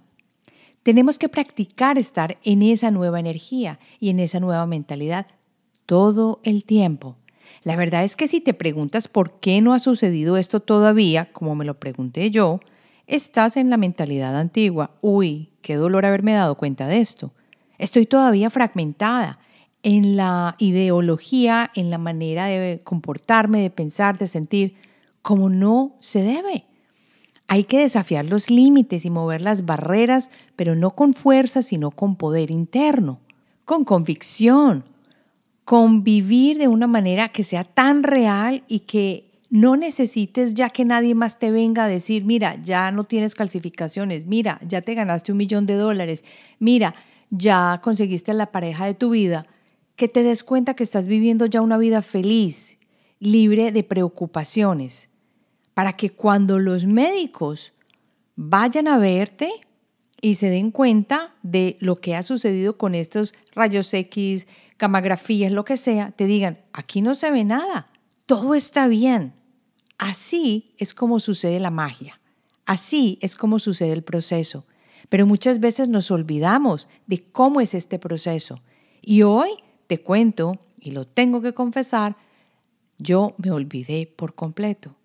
tenemos 0.84 1.18
que 1.18 1.30
practicar 1.30 1.98
estar 1.98 2.38
en 2.44 2.62
esa 2.62 2.92
nueva 2.92 3.20
energía 3.20 3.80
y 4.00 4.10
en 4.10 4.20
esa 4.20 4.40
nueva 4.40 4.66
mentalidad 4.66 5.28
todo 5.86 6.40
el 6.44 6.66
tiempo. 6.66 7.16
La 7.64 7.76
verdad 7.76 8.04
es 8.04 8.16
que 8.16 8.28
si 8.28 8.42
te 8.42 8.54
preguntas 8.54 9.08
por 9.08 9.40
qué 9.40 9.62
no 9.62 9.74
ha 9.74 9.80
sucedido 9.80 10.36
esto 10.38 10.60
todavía, 10.60 11.32
como 11.32 11.56
me 11.56 11.66
lo 11.66 11.80
pregunté 11.80 12.30
yo, 12.32 12.60
estás 13.08 13.56
en 13.56 13.70
la 13.70 13.78
mentalidad 13.78 14.38
antigua. 14.38 14.92
Uy, 15.02 15.52
qué 15.62 15.76
dolor 15.76 16.06
haberme 16.06 16.34
dado 16.34 16.56
cuenta 16.56 16.88
de 16.88 17.00
esto. 17.00 17.32
Estoy 17.84 18.06
todavía 18.06 18.50
fragmentada 18.50 19.40
en 19.84 20.16
la 20.16 20.56
ideología, 20.58 21.70
en 21.76 21.90
la 21.90 21.98
manera 21.98 22.46
de 22.46 22.80
comportarme, 22.82 23.62
de 23.62 23.70
pensar, 23.70 24.18
de 24.18 24.28
sentir, 24.28 24.76
como 25.22 25.50
no 25.50 25.98
se 26.00 26.22
debe. 26.22 26.64
Hay 27.50 27.66
que 27.66 27.80
desafiar 27.80 28.24
los 28.24 28.50
límites 28.50 29.04
y 29.04 29.10
mover 29.10 29.42
las 29.42 29.66
barreras, 29.66 30.32
pero 30.56 30.76
no 30.76 30.92
con 30.92 31.14
fuerza, 31.14 31.62
sino 31.62 31.92
con 31.92 32.16
poder 32.16 32.52
interno, 32.52 33.20
con 33.66 33.84
convicción, 33.84 34.86
con 35.66 36.06
vivir 36.06 36.60
de 36.60 36.70
una 36.70 36.88
manera 36.88 37.28
que 37.28 37.44
sea 37.44 37.66
tan 37.66 38.04
real 38.04 38.64
y 38.70 38.80
que 38.80 39.30
no 39.50 39.76
necesites 39.76 40.54
ya 40.54 40.70
que 40.70 40.86
nadie 40.86 41.16
más 41.16 41.38
te 41.38 41.52
venga 41.52 41.84
a 41.84 41.90
decir, 41.90 42.24
mira, 42.24 42.62
ya 42.64 42.92
no 42.92 43.04
tienes 43.04 43.36
calcificaciones, 43.36 44.26
mira, 44.26 44.62
ya 44.66 44.80
te 44.80 44.94
ganaste 44.94 45.34
un 45.34 45.38
millón 45.38 45.66
de 45.66 45.76
dólares, 45.76 46.24
mira, 46.60 46.96
ya 47.36 47.82
conseguiste 47.84 48.32
la 48.36 48.52
pareja 48.52 48.86
de 48.86 48.94
tu 48.94 49.10
vida, 49.10 49.48
que 49.96 50.08
te 50.08 50.22
des 50.22 50.44
cuenta 50.44 50.76
que 50.76 50.84
estás 50.84 51.08
viviendo 51.08 51.48
ya 51.48 51.62
una 51.62 51.78
vida 51.78 52.04
feliz, 52.04 52.78
libre 53.20 53.72
de 53.72 53.84
preocupaciones, 53.84 55.10
para 55.74 55.94
que 55.94 56.12
cuando 56.12 56.60
los 56.60 56.86
médicos 56.86 57.74
vayan 58.36 58.88
a 58.88 59.00
verte 59.00 59.52
y 60.22 60.36
se 60.36 60.50
den 60.50 60.70
cuenta 60.70 61.34
de 61.42 61.78
lo 61.80 61.96
que 61.96 62.16
ha 62.16 62.22
sucedido 62.22 62.78
con 62.78 62.94
estos 62.94 63.34
rayos 63.56 63.92
X, 63.92 64.48
camografías, 64.78 65.52
lo 65.52 65.66
que 65.66 65.76
sea, 65.78 66.12
te 66.12 66.26
digan, 66.26 66.60
aquí 66.72 67.02
no 67.02 67.16
se 67.16 67.32
ve 67.32 67.44
nada, 67.44 67.88
todo 68.28 68.54
está 68.54 68.88
bien. 68.88 69.34
Así 69.98 70.76
es 70.78 70.94
como 70.94 71.20
sucede 71.20 71.60
la 71.60 71.72
magia, 71.72 72.20
así 72.68 73.18
es 73.22 73.36
como 73.36 73.58
sucede 73.58 73.92
el 73.92 74.04
proceso. 74.04 74.66
Pero 75.10 75.26
muchas 75.26 75.60
veces 75.60 75.88
nos 75.90 76.12
olvidamos 76.12 76.88
de 77.08 77.24
cómo 77.24 77.62
es 77.62 77.74
este 77.74 78.00
proceso. 78.00 78.62
Y 79.02 79.24
hoy 79.24 79.50
te 79.88 80.02
cuento, 80.02 80.60
y 80.80 80.92
lo 80.92 81.06
tengo 81.06 81.42
que 81.42 81.54
confesar, 81.54 82.16
yo 82.98 83.36
me 83.38 83.52
olvidé 83.52 84.08
por 84.08 84.36
completo. 84.36 84.96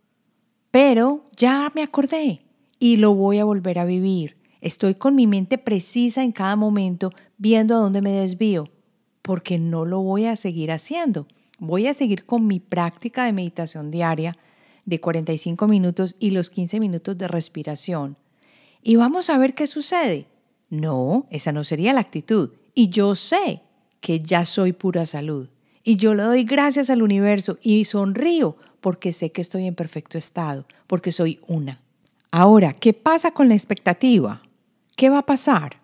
Pero 0.70 1.24
ya 1.36 1.72
me 1.74 1.82
acordé 1.82 2.42
y 2.78 2.96
lo 2.96 3.14
voy 3.14 3.38
a 3.38 3.44
volver 3.44 3.78
a 3.78 3.84
vivir. 3.84 4.36
Estoy 4.60 4.94
con 4.94 5.14
mi 5.14 5.26
mente 5.26 5.58
precisa 5.58 6.22
en 6.22 6.32
cada 6.32 6.56
momento, 6.56 7.10
viendo 7.36 7.74
a 7.74 7.78
dónde 7.78 8.02
me 8.02 8.12
desvío, 8.12 8.68
porque 9.22 9.58
no 9.58 9.84
lo 9.84 10.00
voy 10.00 10.26
a 10.26 10.36
seguir 10.36 10.72
haciendo. 10.72 11.26
Voy 11.58 11.86
a 11.86 11.94
seguir 11.94 12.24
con 12.24 12.46
mi 12.46 12.60
práctica 12.60 13.24
de 13.24 13.32
meditación 13.32 13.90
diaria 13.90 14.36
de 14.84 15.00
45 15.00 15.68
minutos 15.68 16.16
y 16.18 16.30
los 16.30 16.50
15 16.50 16.80
minutos 16.80 17.18
de 17.18 17.28
respiración. 17.28 18.16
Y 18.82 18.96
vamos 18.96 19.30
a 19.30 19.38
ver 19.38 19.54
qué 19.54 19.66
sucede. 19.66 20.26
No, 20.70 21.26
esa 21.30 21.52
no 21.52 21.64
sería 21.64 21.92
la 21.92 22.00
actitud. 22.00 22.50
Y 22.74 22.88
yo 22.88 23.14
sé 23.14 23.62
que 24.00 24.20
ya 24.20 24.44
soy 24.44 24.72
pura 24.72 25.06
salud. 25.06 25.48
Y 25.82 25.96
yo 25.96 26.14
le 26.14 26.22
doy 26.22 26.44
gracias 26.44 26.90
al 26.90 27.02
universo 27.02 27.58
y 27.62 27.84
sonrío 27.84 28.56
porque 28.80 29.12
sé 29.12 29.32
que 29.32 29.40
estoy 29.40 29.66
en 29.66 29.74
perfecto 29.74 30.18
estado, 30.18 30.66
porque 30.86 31.12
soy 31.12 31.40
una. 31.46 31.80
Ahora, 32.30 32.74
¿qué 32.74 32.92
pasa 32.92 33.30
con 33.30 33.48
la 33.48 33.54
expectativa? 33.54 34.42
¿Qué 34.96 35.08
va 35.08 35.18
a 35.18 35.26
pasar? 35.26 35.76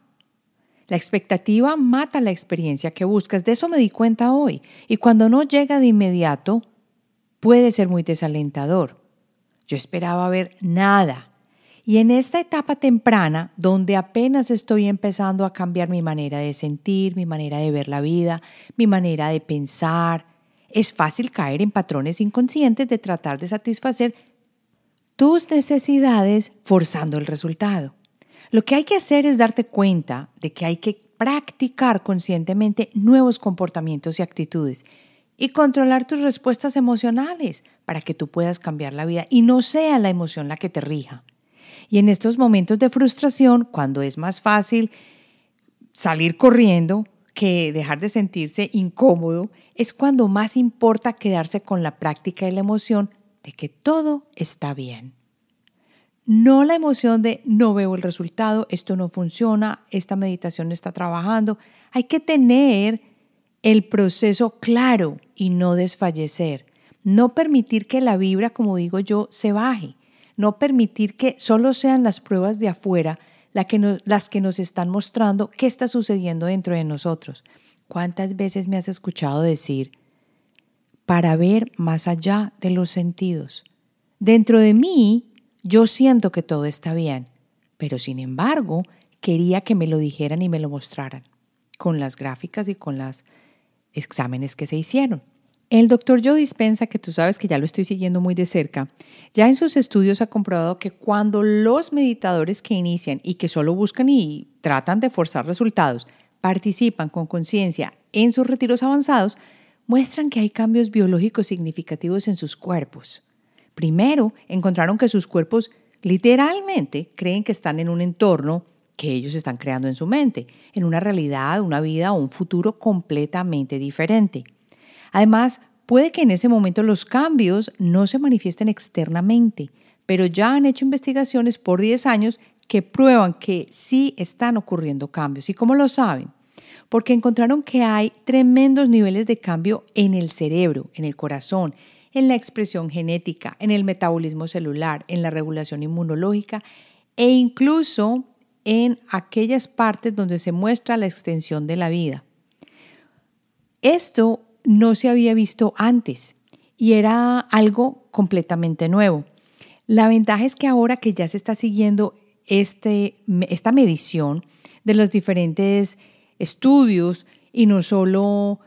La 0.89 0.97
expectativa 0.97 1.77
mata 1.77 2.21
la 2.21 2.31
experiencia 2.31 2.91
que 2.91 3.05
buscas, 3.05 3.45
de 3.45 3.53
eso 3.53 3.69
me 3.69 3.79
di 3.79 3.89
cuenta 3.89 4.33
hoy. 4.33 4.61
Y 4.87 4.99
cuando 4.99 5.29
no 5.29 5.43
llega 5.43 5.81
de 5.81 5.87
inmediato, 5.87 6.63
puede 7.41 7.73
ser 7.73 7.89
muy 7.89 8.03
desalentador. 8.03 9.01
Yo 9.67 9.77
esperaba 9.77 10.29
ver 10.29 10.57
nada. 10.61 11.31
Y 11.87 11.99
en 11.99 12.11
esta 12.11 12.41
etapa 12.41 12.77
temprana, 12.77 13.53
donde 13.57 13.97
apenas 13.97 14.51
estoy 14.51 14.87
empezando 14.87 15.45
a 15.45 15.53
cambiar 15.53 15.91
mi 15.91 16.01
manera 16.01 16.39
de 16.39 16.55
sentir, 16.55 17.15
mi 17.15 17.27
manera 17.27 17.59
de 17.59 17.71
ver 17.71 17.89
la 17.89 18.01
vida, 18.01 18.41
mi 18.77 18.87
manera 18.87 19.29
de 19.29 19.41
pensar, 19.41 20.25
es 20.71 20.93
fácil 20.93 21.31
caer 21.31 21.61
en 21.61 21.71
patrones 21.71 22.21
inconscientes 22.21 22.89
de 22.89 22.99
tratar 22.99 23.39
de 23.39 23.47
satisfacer 23.47 24.15
tus 25.15 25.51
necesidades 25.51 26.53
forzando 26.65 27.19
el 27.19 27.27
resultado. 27.27 27.95
Lo 28.51 28.65
que 28.65 28.75
hay 28.75 28.85
que 28.85 28.97
hacer 28.97 29.27
es 29.27 29.37
darte 29.37 29.65
cuenta 29.65 30.31
de 30.41 30.53
que 30.53 30.65
hay 30.65 30.79
que 30.79 30.95
practicar 31.17 32.03
conscientemente 32.03 32.91
nuevos 32.95 33.39
comportamientos 33.39 34.19
y 34.19 34.23
actitudes 34.23 34.85
y 35.37 35.51
controlar 35.51 36.07
tus 36.07 36.23
respuestas 36.23 36.77
emocionales 36.77 37.63
para 37.85 38.01
que 38.01 38.15
tú 38.15 38.29
puedas 38.29 38.59
cambiar 38.59 38.95
la 38.95 39.05
vida 39.05 39.27
y 39.29 39.43
no 39.43 39.63
sea 39.63 39.99
la 39.99 40.09
emoción 40.09 40.49
la 40.49 40.57
que 40.57 40.71
te 40.71 40.81
rija. 40.81 41.25
Y 41.89 41.99
en 41.99 42.09
estos 42.09 42.39
momentos 42.39 42.79
de 42.79 42.91
frustración, 42.91 43.69
cuando 43.71 44.03
es 44.03 44.19
más 44.19 44.41
fácil 44.41 44.91
salir 45.93 46.37
corriendo 46.37 47.07
que 47.35 47.73
dejar 47.73 48.01
de 48.01 48.09
sentirse 48.09 48.71
incómodo, 48.73 49.51
es 49.75 49.93
cuando 49.93 50.29
más 50.29 50.57
importa 50.57 51.13
quedarse 51.13 51.61
con 51.61 51.83
la 51.83 51.99
práctica 51.99 52.49
y 52.49 52.53
la 52.53 52.61
emoción 52.61 53.11
de 53.43 53.53
que 53.53 53.69
todo 53.69 54.27
está 54.37 54.73
bien. 54.73 55.13
No 56.27 56.65
la 56.65 56.75
emoción 56.75 57.21
de 57.21 57.43
no 57.45 57.75
veo 57.75 57.95
el 57.95 58.03
resultado, 58.03 58.67
esto 58.71 58.97
no 58.97 59.09
funciona, 59.09 59.85
esta 59.91 60.17
meditación 60.17 60.69
no 60.69 60.75
está 60.75 60.93
trabajando. 60.93 61.59
Hay 61.91 62.05
que 62.05 62.19
tener 62.19 63.03
el 63.63 63.85
proceso 63.85 64.59
claro 64.59 65.19
y 65.35 65.51
no 65.51 65.75
desfallecer. 65.75 66.67
No 67.03 67.35
permitir 67.35 67.87
que 67.87 68.01
la 68.01 68.17
vibra, 68.17 68.51
como 68.51 68.77
digo 68.77 69.01
yo, 69.01 69.29
se 69.31 69.53
baje. 69.53 69.97
No 70.37 70.59
permitir 70.59 71.17
que 71.17 71.37
solo 71.39 71.73
sean 71.75 72.03
las 72.03 72.21
pruebas 72.21 72.59
de 72.59 72.69
afuera 72.69 73.19
las 73.53 74.29
que 74.29 74.41
nos 74.41 74.59
están 74.59 74.89
mostrando 74.89 75.51
qué 75.51 75.67
está 75.67 75.87
sucediendo 75.87 76.47
dentro 76.47 76.75
de 76.75 76.85
nosotros. 76.85 77.45
¿Cuántas 77.87 78.35
veces 78.35 78.67
me 78.67 78.77
has 78.77 78.89
escuchado 78.89 79.43
decir, 79.43 79.93
para 81.07 81.37
ver 81.37 81.71
más 81.77 82.09
allá 82.09 82.53
de 82.61 82.71
los 82.71 82.91
sentidos? 82.91 83.63
Dentro 84.19 84.59
de 84.59 84.75
mí, 84.75 85.27
yo 85.63 85.87
siento 85.87 86.33
que 86.33 86.43
todo 86.43 86.65
está 86.65 86.95
bien, 86.95 87.29
pero 87.77 87.99
sin 87.99 88.19
embargo, 88.19 88.83
quería 89.21 89.61
que 89.61 89.75
me 89.75 89.87
lo 89.87 89.99
dijeran 89.99 90.43
y 90.43 90.49
me 90.49 90.59
lo 90.59 90.69
mostraran, 90.69 91.23
con 91.79 92.01
las 92.01 92.17
gráficas 92.17 92.69
y 92.69 92.75
con 92.75 92.99
los 92.99 93.25
exámenes 93.93 94.57
que 94.57 94.67
se 94.67 94.77
hicieron. 94.77 95.23
El 95.71 95.89
doctor 95.89 96.21
Joe 96.23 96.39
Dispensa, 96.39 96.87
que 96.87 96.99
tú 96.99 97.11
sabes 97.11 97.39
que 97.39 97.49
ya 97.49 97.59
lo 97.59 97.65
estoy 97.65 97.85
siguiendo 97.85 98.21
muy 98.21 98.35
de 98.35 98.47
cerca, 98.47 98.89
ya 99.33 99.49
en 99.49 99.57
sus 99.57 99.77
estudios 99.77 100.21
ha 100.21 100.27
comprobado 100.27 100.79
que 100.79 100.91
cuando 100.91 101.43
los 101.43 101.93
meditadores 101.93 102.63
que 102.63 102.75
inician 102.75 103.21
y 103.25 103.35
que 103.35 103.49
solo 103.49 103.75
buscan 103.75 104.09
y 104.09 104.49
tratan 104.61 105.01
de 105.01 105.11
forzar 105.11 105.47
resultados 105.47 106.07
participan 106.41 107.09
con 107.09 107.27
conciencia 107.27 107.95
en 108.13 108.33
sus 108.33 108.47
retiros 108.47 108.83
avanzados, 108.83 109.39
muestran 109.87 110.31
que 110.31 110.41
hay 110.41 110.51
cambios 110.51 110.91
biológicos 110.91 111.47
significativos 111.47 112.29
en 112.29 112.37
sus 112.37 112.57
cuerpos. 112.57 113.23
Primero, 113.75 114.35
encontraron 114.49 114.99
que 114.99 115.09
sus 115.09 115.27
cuerpos 115.27 115.71
literalmente 116.03 117.11
creen 117.17 117.43
que 117.43 117.53
están 117.53 117.81
en 117.81 117.89
un 117.89 118.01
entorno 118.01 118.67
que 118.97 119.11
ellos 119.11 119.35
están 119.35 119.57
creando 119.57 119.89
en 119.89 119.95
su 119.95 120.07
mente, 120.07 120.47
en 120.73 120.85
una 120.85 121.01
realidad, 121.01 121.61
una 121.61 121.81
vida 121.81 122.13
o 122.13 122.17
un 122.17 122.31
futuro 122.31 122.79
completamente 122.79 123.79
diferente. 123.79 124.45
Además, 125.15 125.61
puede 125.87 126.11
que 126.11 126.23
en 126.23 126.33
ese 126.33 126.49
momento 126.49 126.83
los 126.83 127.05
cambios 127.05 127.73
no 127.79 128.09
se 128.09 128.19
manifiesten 128.19 128.69
externamente, 128.69 129.71
pero 130.07 130.27
ya 130.27 130.55
han 130.55 130.67
hecho 130.67 130.85
investigaciones 130.85 131.57
por 131.57 131.81
10 131.81 132.05
años 132.07 132.41
que 132.67 132.83
prueban 132.83 133.33
que 133.33 133.69
sí 133.71 134.15
están 134.17 134.57
ocurriendo 134.57 135.07
cambios. 135.13 135.49
¿Y 135.49 135.55
cómo 135.55 135.77
lo 135.77 135.87
saben? 135.87 136.31
Porque 136.89 137.13
encontraron 137.13 137.63
que 137.63 137.85
hay 137.85 138.13
tremendos 138.25 138.89
niveles 138.89 139.27
de 139.27 139.39
cambio 139.39 139.85
en 139.95 140.15
el 140.15 140.33
cerebro, 140.33 140.91
en 140.95 141.05
el 141.05 141.15
corazón, 141.15 141.75
en 142.13 142.27
la 142.27 142.35
expresión 142.35 142.91
genética, 142.91 143.57
en 143.61 143.71
el 143.71 143.85
metabolismo 143.85 144.49
celular, 144.49 145.05
en 145.07 145.23
la 145.23 145.31
regulación 145.31 145.85
inmunológica 145.85 146.65
e 147.17 147.29
incluso 147.29 148.25
en 148.65 148.99
aquellas 149.09 149.69
partes 149.69 150.17
donde 150.17 150.41
se 150.41 150.51
muestra 150.51 150.97
la 150.97 151.07
extensión 151.07 151.69
de 151.69 151.77
la 151.77 151.89
vida. 151.89 152.25
Esto 153.81 154.41
no 154.65 154.95
se 154.95 155.09
había 155.09 155.35
visto 155.35 155.75
antes 155.77 156.37
y 156.77 156.95
era 156.95 157.39
algo 157.39 158.07
completamente 158.11 158.89
nuevo. 158.89 159.25
La 159.87 160.09
ventaja 160.09 160.45
es 160.45 160.55
que 160.55 160.67
ahora 160.67 160.97
que 160.97 161.13
ya 161.13 161.29
se 161.29 161.37
está 161.37 161.55
siguiendo 161.55 162.15
este, 162.47 163.17
esta 163.49 163.73
medición 163.73 164.45
de 164.85 164.95
los 164.95 165.11
diferentes 165.11 165.99
estudios 166.39 167.27
y 167.53 167.67
no 167.67 167.83
solo 167.83 168.61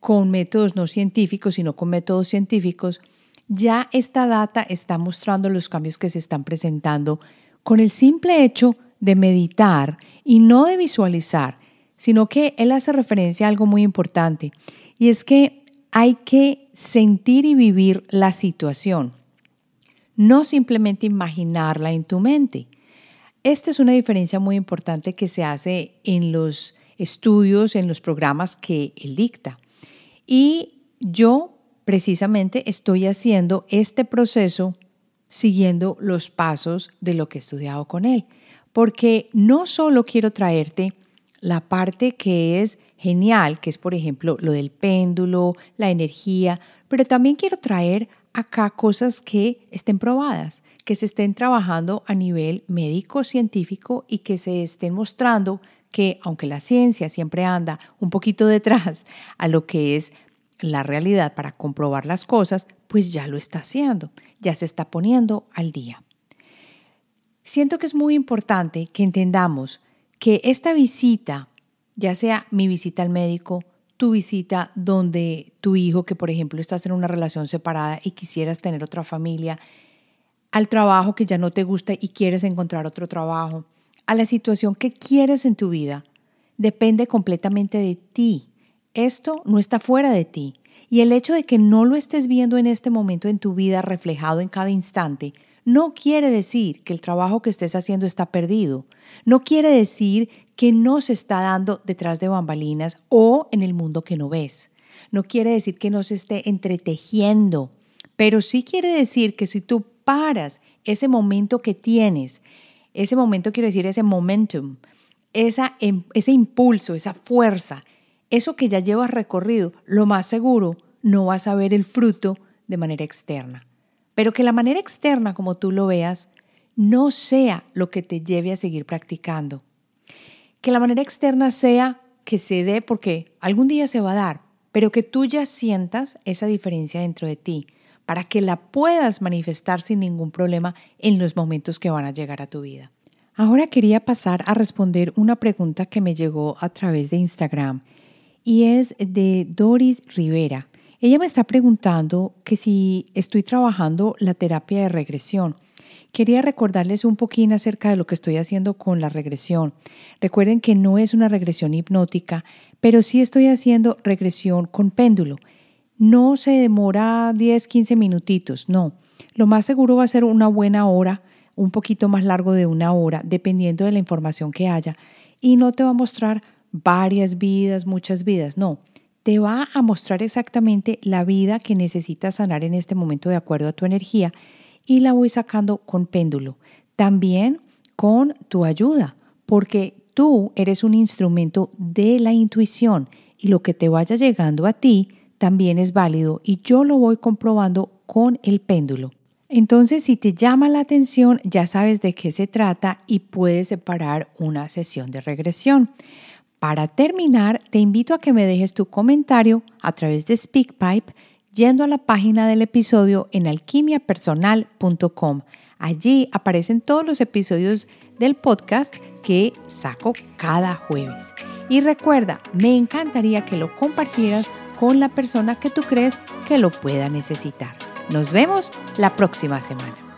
con 0.00 0.30
métodos 0.30 0.74
no 0.74 0.86
científicos, 0.86 1.54
sino 1.54 1.76
con 1.76 1.90
métodos 1.90 2.28
científicos, 2.28 3.00
ya 3.48 3.88
esta 3.92 4.26
data 4.26 4.62
está 4.62 4.98
mostrando 4.98 5.48
los 5.48 5.68
cambios 5.68 5.98
que 5.98 6.10
se 6.10 6.18
están 6.18 6.42
presentando 6.42 7.20
con 7.62 7.80
el 7.80 7.90
simple 7.90 8.44
hecho 8.44 8.76
de 8.98 9.14
meditar 9.14 9.98
y 10.24 10.40
no 10.40 10.64
de 10.64 10.76
visualizar, 10.76 11.58
sino 11.96 12.28
que 12.28 12.54
él 12.56 12.72
hace 12.72 12.92
referencia 12.92 13.46
a 13.46 13.48
algo 13.48 13.66
muy 13.66 13.82
importante 13.82 14.52
y 15.02 15.08
es 15.08 15.24
que 15.24 15.64
hay 15.90 16.14
que 16.14 16.68
sentir 16.74 17.44
y 17.44 17.56
vivir 17.56 18.04
la 18.10 18.30
situación, 18.30 19.14
no 20.14 20.44
simplemente 20.44 21.06
imaginarla 21.06 21.90
en 21.90 22.04
tu 22.04 22.20
mente. 22.20 22.68
Esta 23.42 23.72
es 23.72 23.80
una 23.80 23.90
diferencia 23.90 24.38
muy 24.38 24.54
importante 24.54 25.16
que 25.16 25.26
se 25.26 25.42
hace 25.42 25.96
en 26.04 26.30
los 26.30 26.76
estudios, 26.98 27.74
en 27.74 27.88
los 27.88 28.00
programas 28.00 28.54
que 28.54 28.92
él 28.94 29.16
dicta. 29.16 29.58
Y 30.24 30.84
yo 31.00 31.58
precisamente 31.84 32.70
estoy 32.70 33.06
haciendo 33.06 33.66
este 33.70 34.04
proceso 34.04 34.76
siguiendo 35.28 35.96
los 35.98 36.30
pasos 36.30 36.90
de 37.00 37.14
lo 37.14 37.28
que 37.28 37.38
he 37.38 37.40
estudiado 37.40 37.86
con 37.86 38.04
él, 38.04 38.26
porque 38.72 39.30
no 39.32 39.66
solo 39.66 40.06
quiero 40.06 40.30
traerte 40.30 40.94
la 41.40 41.60
parte 41.60 42.12
que 42.12 42.62
es 42.62 42.78
genial, 43.02 43.58
que 43.58 43.68
es 43.68 43.78
por 43.78 43.94
ejemplo 43.94 44.36
lo 44.38 44.52
del 44.52 44.70
péndulo, 44.70 45.54
la 45.76 45.90
energía, 45.90 46.60
pero 46.88 47.04
también 47.04 47.34
quiero 47.34 47.56
traer 47.56 48.08
acá 48.32 48.70
cosas 48.70 49.20
que 49.20 49.66
estén 49.72 49.98
probadas, 49.98 50.62
que 50.84 50.94
se 50.94 51.06
estén 51.06 51.34
trabajando 51.34 52.04
a 52.06 52.14
nivel 52.14 52.62
médico, 52.68 53.24
científico 53.24 54.04
y 54.08 54.18
que 54.18 54.38
se 54.38 54.62
estén 54.62 54.94
mostrando 54.94 55.60
que 55.90 56.20
aunque 56.22 56.46
la 56.46 56.60
ciencia 56.60 57.08
siempre 57.08 57.44
anda 57.44 57.80
un 57.98 58.08
poquito 58.08 58.46
detrás 58.56 59.04
a 59.36 59.48
lo 59.48 59.66
que 59.66 59.96
es 59.96 60.12
la 60.60 60.84
realidad 60.84 61.34
para 61.34 61.50
comprobar 61.50 62.06
las 62.06 62.24
cosas, 62.24 62.68
pues 62.86 63.12
ya 63.12 63.26
lo 63.26 63.36
está 63.36 63.58
haciendo, 63.58 64.12
ya 64.40 64.54
se 64.54 64.64
está 64.64 64.90
poniendo 64.90 65.44
al 65.54 65.72
día. 65.72 66.04
Siento 67.42 67.78
que 67.78 67.86
es 67.86 67.96
muy 67.96 68.14
importante 68.14 68.86
que 68.92 69.02
entendamos 69.02 69.80
que 70.20 70.40
esta 70.44 70.72
visita, 70.72 71.48
ya 71.96 72.14
sea 72.14 72.46
mi 72.50 72.68
visita 72.68 73.02
al 73.02 73.08
médico, 73.08 73.64
tu 73.96 74.12
visita 74.12 74.72
donde 74.74 75.52
tu 75.60 75.76
hijo, 75.76 76.04
que 76.04 76.14
por 76.14 76.30
ejemplo 76.30 76.60
estás 76.60 76.84
en 76.86 76.92
una 76.92 77.06
relación 77.06 77.46
separada 77.46 78.00
y 78.02 78.12
quisieras 78.12 78.58
tener 78.58 78.82
otra 78.82 79.04
familia, 79.04 79.58
al 80.50 80.68
trabajo 80.68 81.14
que 81.14 81.26
ya 81.26 81.38
no 81.38 81.50
te 81.50 81.64
gusta 81.64 81.92
y 81.92 82.08
quieres 82.08 82.44
encontrar 82.44 82.86
otro 82.86 83.06
trabajo, 83.06 83.64
a 84.06 84.14
la 84.14 84.26
situación 84.26 84.74
que 84.74 84.92
quieres 84.92 85.44
en 85.44 85.54
tu 85.54 85.70
vida, 85.70 86.04
depende 86.58 87.06
completamente 87.06 87.78
de 87.78 87.94
ti. 87.94 88.48
Esto 88.94 89.42
no 89.44 89.58
está 89.58 89.78
fuera 89.78 90.10
de 90.12 90.24
ti. 90.24 90.54
Y 90.90 91.00
el 91.00 91.12
hecho 91.12 91.32
de 91.32 91.44
que 91.44 91.56
no 91.56 91.84
lo 91.84 91.96
estés 91.96 92.26
viendo 92.26 92.58
en 92.58 92.66
este 92.66 92.90
momento 92.90 93.28
en 93.28 93.38
tu 93.38 93.54
vida 93.54 93.80
reflejado 93.80 94.40
en 94.40 94.48
cada 94.48 94.68
instante, 94.68 95.32
no 95.64 95.94
quiere 95.94 96.30
decir 96.30 96.82
que 96.82 96.92
el 96.92 97.00
trabajo 97.00 97.40
que 97.40 97.50
estés 97.50 97.74
haciendo 97.74 98.06
está 98.06 98.26
perdido. 98.26 98.84
No 99.24 99.44
quiere 99.44 99.70
decir 99.70 100.28
que 100.56 100.72
no 100.72 101.00
se 101.00 101.12
está 101.12 101.40
dando 101.40 101.80
detrás 101.84 102.18
de 102.20 102.28
bambalinas 102.28 102.98
o 103.08 103.48
en 103.52 103.62
el 103.62 103.74
mundo 103.74 104.02
que 104.02 104.16
no 104.16 104.28
ves. 104.28 104.70
No 105.10 105.22
quiere 105.22 105.50
decir 105.50 105.78
que 105.78 105.90
no 105.90 106.02
se 106.02 106.14
esté 106.14 106.48
entretejiendo, 106.48 107.70
pero 108.16 108.40
sí 108.40 108.62
quiere 108.64 108.88
decir 108.88 109.36
que 109.36 109.46
si 109.46 109.60
tú 109.60 109.84
paras 110.04 110.60
ese 110.84 111.08
momento 111.08 111.62
que 111.62 111.74
tienes, 111.74 112.42
ese 112.94 113.16
momento 113.16 113.52
quiero 113.52 113.68
decir 113.68 113.86
ese 113.86 114.02
momentum, 114.02 114.76
em, 115.32 116.02
ese 116.12 116.32
impulso, 116.32 116.94
esa 116.94 117.14
fuerza, 117.14 117.84
eso 118.30 118.56
que 118.56 118.68
ya 118.68 118.80
llevas 118.80 119.10
recorrido, 119.10 119.72
lo 119.86 120.06
más 120.06 120.26
seguro 120.26 120.76
no 121.02 121.26
vas 121.26 121.46
a 121.46 121.54
ver 121.54 121.72
el 121.72 121.84
fruto 121.84 122.36
de 122.66 122.76
manera 122.76 123.04
externa. 123.04 123.66
Pero 124.22 124.32
que 124.32 124.44
la 124.44 124.52
manera 124.52 124.78
externa, 124.78 125.34
como 125.34 125.56
tú 125.56 125.72
lo 125.72 125.88
veas, 125.88 126.28
no 126.76 127.10
sea 127.10 127.64
lo 127.74 127.90
que 127.90 128.04
te 128.04 128.20
lleve 128.20 128.52
a 128.52 128.56
seguir 128.56 128.86
practicando. 128.86 129.64
Que 130.60 130.70
la 130.70 130.78
manera 130.78 131.02
externa 131.02 131.50
sea 131.50 132.00
que 132.22 132.38
se 132.38 132.62
dé 132.62 132.82
porque 132.82 133.34
algún 133.40 133.66
día 133.66 133.88
se 133.88 134.00
va 134.00 134.12
a 134.12 134.14
dar, 134.14 134.42
pero 134.70 134.90
que 134.90 135.02
tú 135.02 135.24
ya 135.24 135.44
sientas 135.44 136.20
esa 136.24 136.46
diferencia 136.46 137.00
dentro 137.00 137.26
de 137.26 137.34
ti 137.34 137.66
para 138.06 138.22
que 138.22 138.40
la 138.40 138.54
puedas 138.70 139.22
manifestar 139.22 139.80
sin 139.80 139.98
ningún 139.98 140.30
problema 140.30 140.76
en 141.00 141.18
los 141.18 141.34
momentos 141.34 141.80
que 141.80 141.90
van 141.90 142.04
a 142.04 142.12
llegar 142.12 142.42
a 142.42 142.46
tu 142.46 142.60
vida. 142.60 142.92
Ahora 143.34 143.66
quería 143.66 144.04
pasar 144.04 144.44
a 144.46 144.54
responder 144.54 145.12
una 145.16 145.34
pregunta 145.34 145.86
que 145.86 146.00
me 146.00 146.14
llegó 146.14 146.56
a 146.60 146.68
través 146.68 147.10
de 147.10 147.16
Instagram 147.16 147.82
y 148.44 148.66
es 148.66 148.94
de 149.00 149.48
Doris 149.50 150.00
Rivera. 150.14 150.68
Ella 151.04 151.18
me 151.18 151.26
está 151.26 151.42
preguntando 151.42 152.32
que 152.44 152.54
si 152.54 153.06
estoy 153.14 153.42
trabajando 153.42 154.14
la 154.20 154.34
terapia 154.34 154.82
de 154.82 154.88
regresión. 154.88 155.56
Quería 156.12 156.42
recordarles 156.42 157.04
un 157.04 157.16
poquín 157.16 157.52
acerca 157.52 157.90
de 157.90 157.96
lo 157.96 158.06
que 158.06 158.14
estoy 158.14 158.36
haciendo 158.36 158.74
con 158.74 159.00
la 159.00 159.08
regresión. 159.08 159.74
Recuerden 160.20 160.60
que 160.60 160.76
no 160.76 160.98
es 160.98 161.12
una 161.12 161.28
regresión 161.28 161.74
hipnótica, 161.74 162.44
pero 162.78 163.02
sí 163.02 163.20
estoy 163.20 163.48
haciendo 163.48 163.96
regresión 164.04 164.66
con 164.66 164.92
péndulo. 164.92 165.38
No 165.98 166.36
se 166.36 166.52
demora 166.52 167.32
10, 167.34 167.66
15 167.66 167.96
minutitos, 167.96 168.68
no. 168.68 168.92
Lo 169.34 169.48
más 169.48 169.66
seguro 169.66 169.96
va 169.96 170.04
a 170.04 170.06
ser 170.06 170.22
una 170.22 170.46
buena 170.46 170.86
hora, 170.86 171.22
un 171.56 171.72
poquito 171.72 172.08
más 172.08 172.22
largo 172.22 172.52
de 172.52 172.66
una 172.66 172.92
hora, 172.92 173.22
dependiendo 173.24 173.84
de 173.84 173.90
la 173.90 173.98
información 173.98 174.52
que 174.52 174.68
haya. 174.68 174.96
Y 175.40 175.56
no 175.56 175.72
te 175.72 175.82
va 175.82 175.90
a 175.90 175.94
mostrar 175.94 176.44
varias 176.70 177.38
vidas, 177.38 177.86
muchas 177.86 178.22
vidas, 178.22 178.56
no. 178.56 178.78
Te 179.22 179.38
va 179.38 179.68
a 179.72 179.82
mostrar 179.82 180.22
exactamente 180.22 180.98
la 181.02 181.24
vida 181.24 181.58
que 181.60 181.74
necesitas 181.74 182.36
sanar 182.36 182.64
en 182.64 182.74
este 182.74 182.94
momento 182.94 183.28
de 183.28 183.36
acuerdo 183.36 183.68
a 183.68 183.72
tu 183.72 183.86
energía 183.86 184.32
y 184.86 185.00
la 185.00 185.12
voy 185.12 185.28
sacando 185.28 185.78
con 185.78 186.06
péndulo. 186.06 186.56
También 186.96 187.60
con 187.96 188.34
tu 188.48 188.64
ayuda, 188.64 189.16
porque 189.46 189.94
tú 190.14 190.52
eres 190.56 190.82
un 190.82 190.94
instrumento 190.94 191.70
de 191.78 192.18
la 192.18 192.32
intuición 192.32 193.08
y 193.38 193.48
lo 193.48 193.62
que 193.62 193.74
te 193.74 193.88
vaya 193.88 194.16
llegando 194.16 194.66
a 194.66 194.72
ti 194.72 195.08
también 195.38 195.78
es 195.78 195.92
válido 195.92 196.40
y 196.44 196.60
yo 196.62 196.84
lo 196.84 196.96
voy 196.96 197.16
comprobando 197.16 197.90
con 198.06 198.38
el 198.42 198.60
péndulo. 198.60 199.10
Entonces, 199.48 200.04
si 200.04 200.16
te 200.16 200.32
llama 200.32 200.68
la 200.70 200.80
atención, 200.80 201.38
ya 201.44 201.66
sabes 201.66 202.00
de 202.00 202.14
qué 202.14 202.32
se 202.32 202.46
trata 202.46 203.02
y 203.06 203.18
puedes 203.18 203.68
separar 203.68 204.32
una 204.38 204.70
sesión 204.70 205.10
de 205.10 205.20
regresión. 205.20 205.90
Para 206.62 206.86
terminar, 206.86 207.60
te 207.70 207.80
invito 207.80 208.14
a 208.14 208.20
que 208.20 208.32
me 208.32 208.46
dejes 208.46 208.72
tu 208.72 208.86
comentario 208.86 209.64
a 209.80 209.90
través 209.90 210.26
de 210.26 210.36
SpeakPipe 210.36 211.12
yendo 211.52 211.82
a 211.82 211.88
la 211.88 211.98
página 211.98 212.46
del 212.46 212.62
episodio 212.62 213.28
en 213.32 213.48
alquimiapersonal.com. 213.48 215.40
Allí 215.80 216.28
aparecen 216.30 216.80
todos 216.80 217.04
los 217.04 217.20
episodios 217.20 217.88
del 218.20 218.36
podcast 218.36 218.94
que 219.24 219.54
saco 219.66 220.12
cada 220.36 220.76
jueves. 220.76 221.34
Y 221.68 221.80
recuerda, 221.80 222.40
me 222.52 222.76
encantaría 222.76 223.44
que 223.44 223.56
lo 223.56 223.74
compartieras 223.74 224.48
con 224.78 225.00
la 225.00 225.08
persona 225.08 225.56
que 225.56 225.68
tú 225.68 225.82
crees 225.82 226.20
que 226.46 226.58
lo 226.58 226.70
pueda 226.70 227.08
necesitar. 227.08 227.74
Nos 228.12 228.32
vemos 228.32 228.70
la 228.98 229.16
próxima 229.16 229.60
semana. 229.62 230.11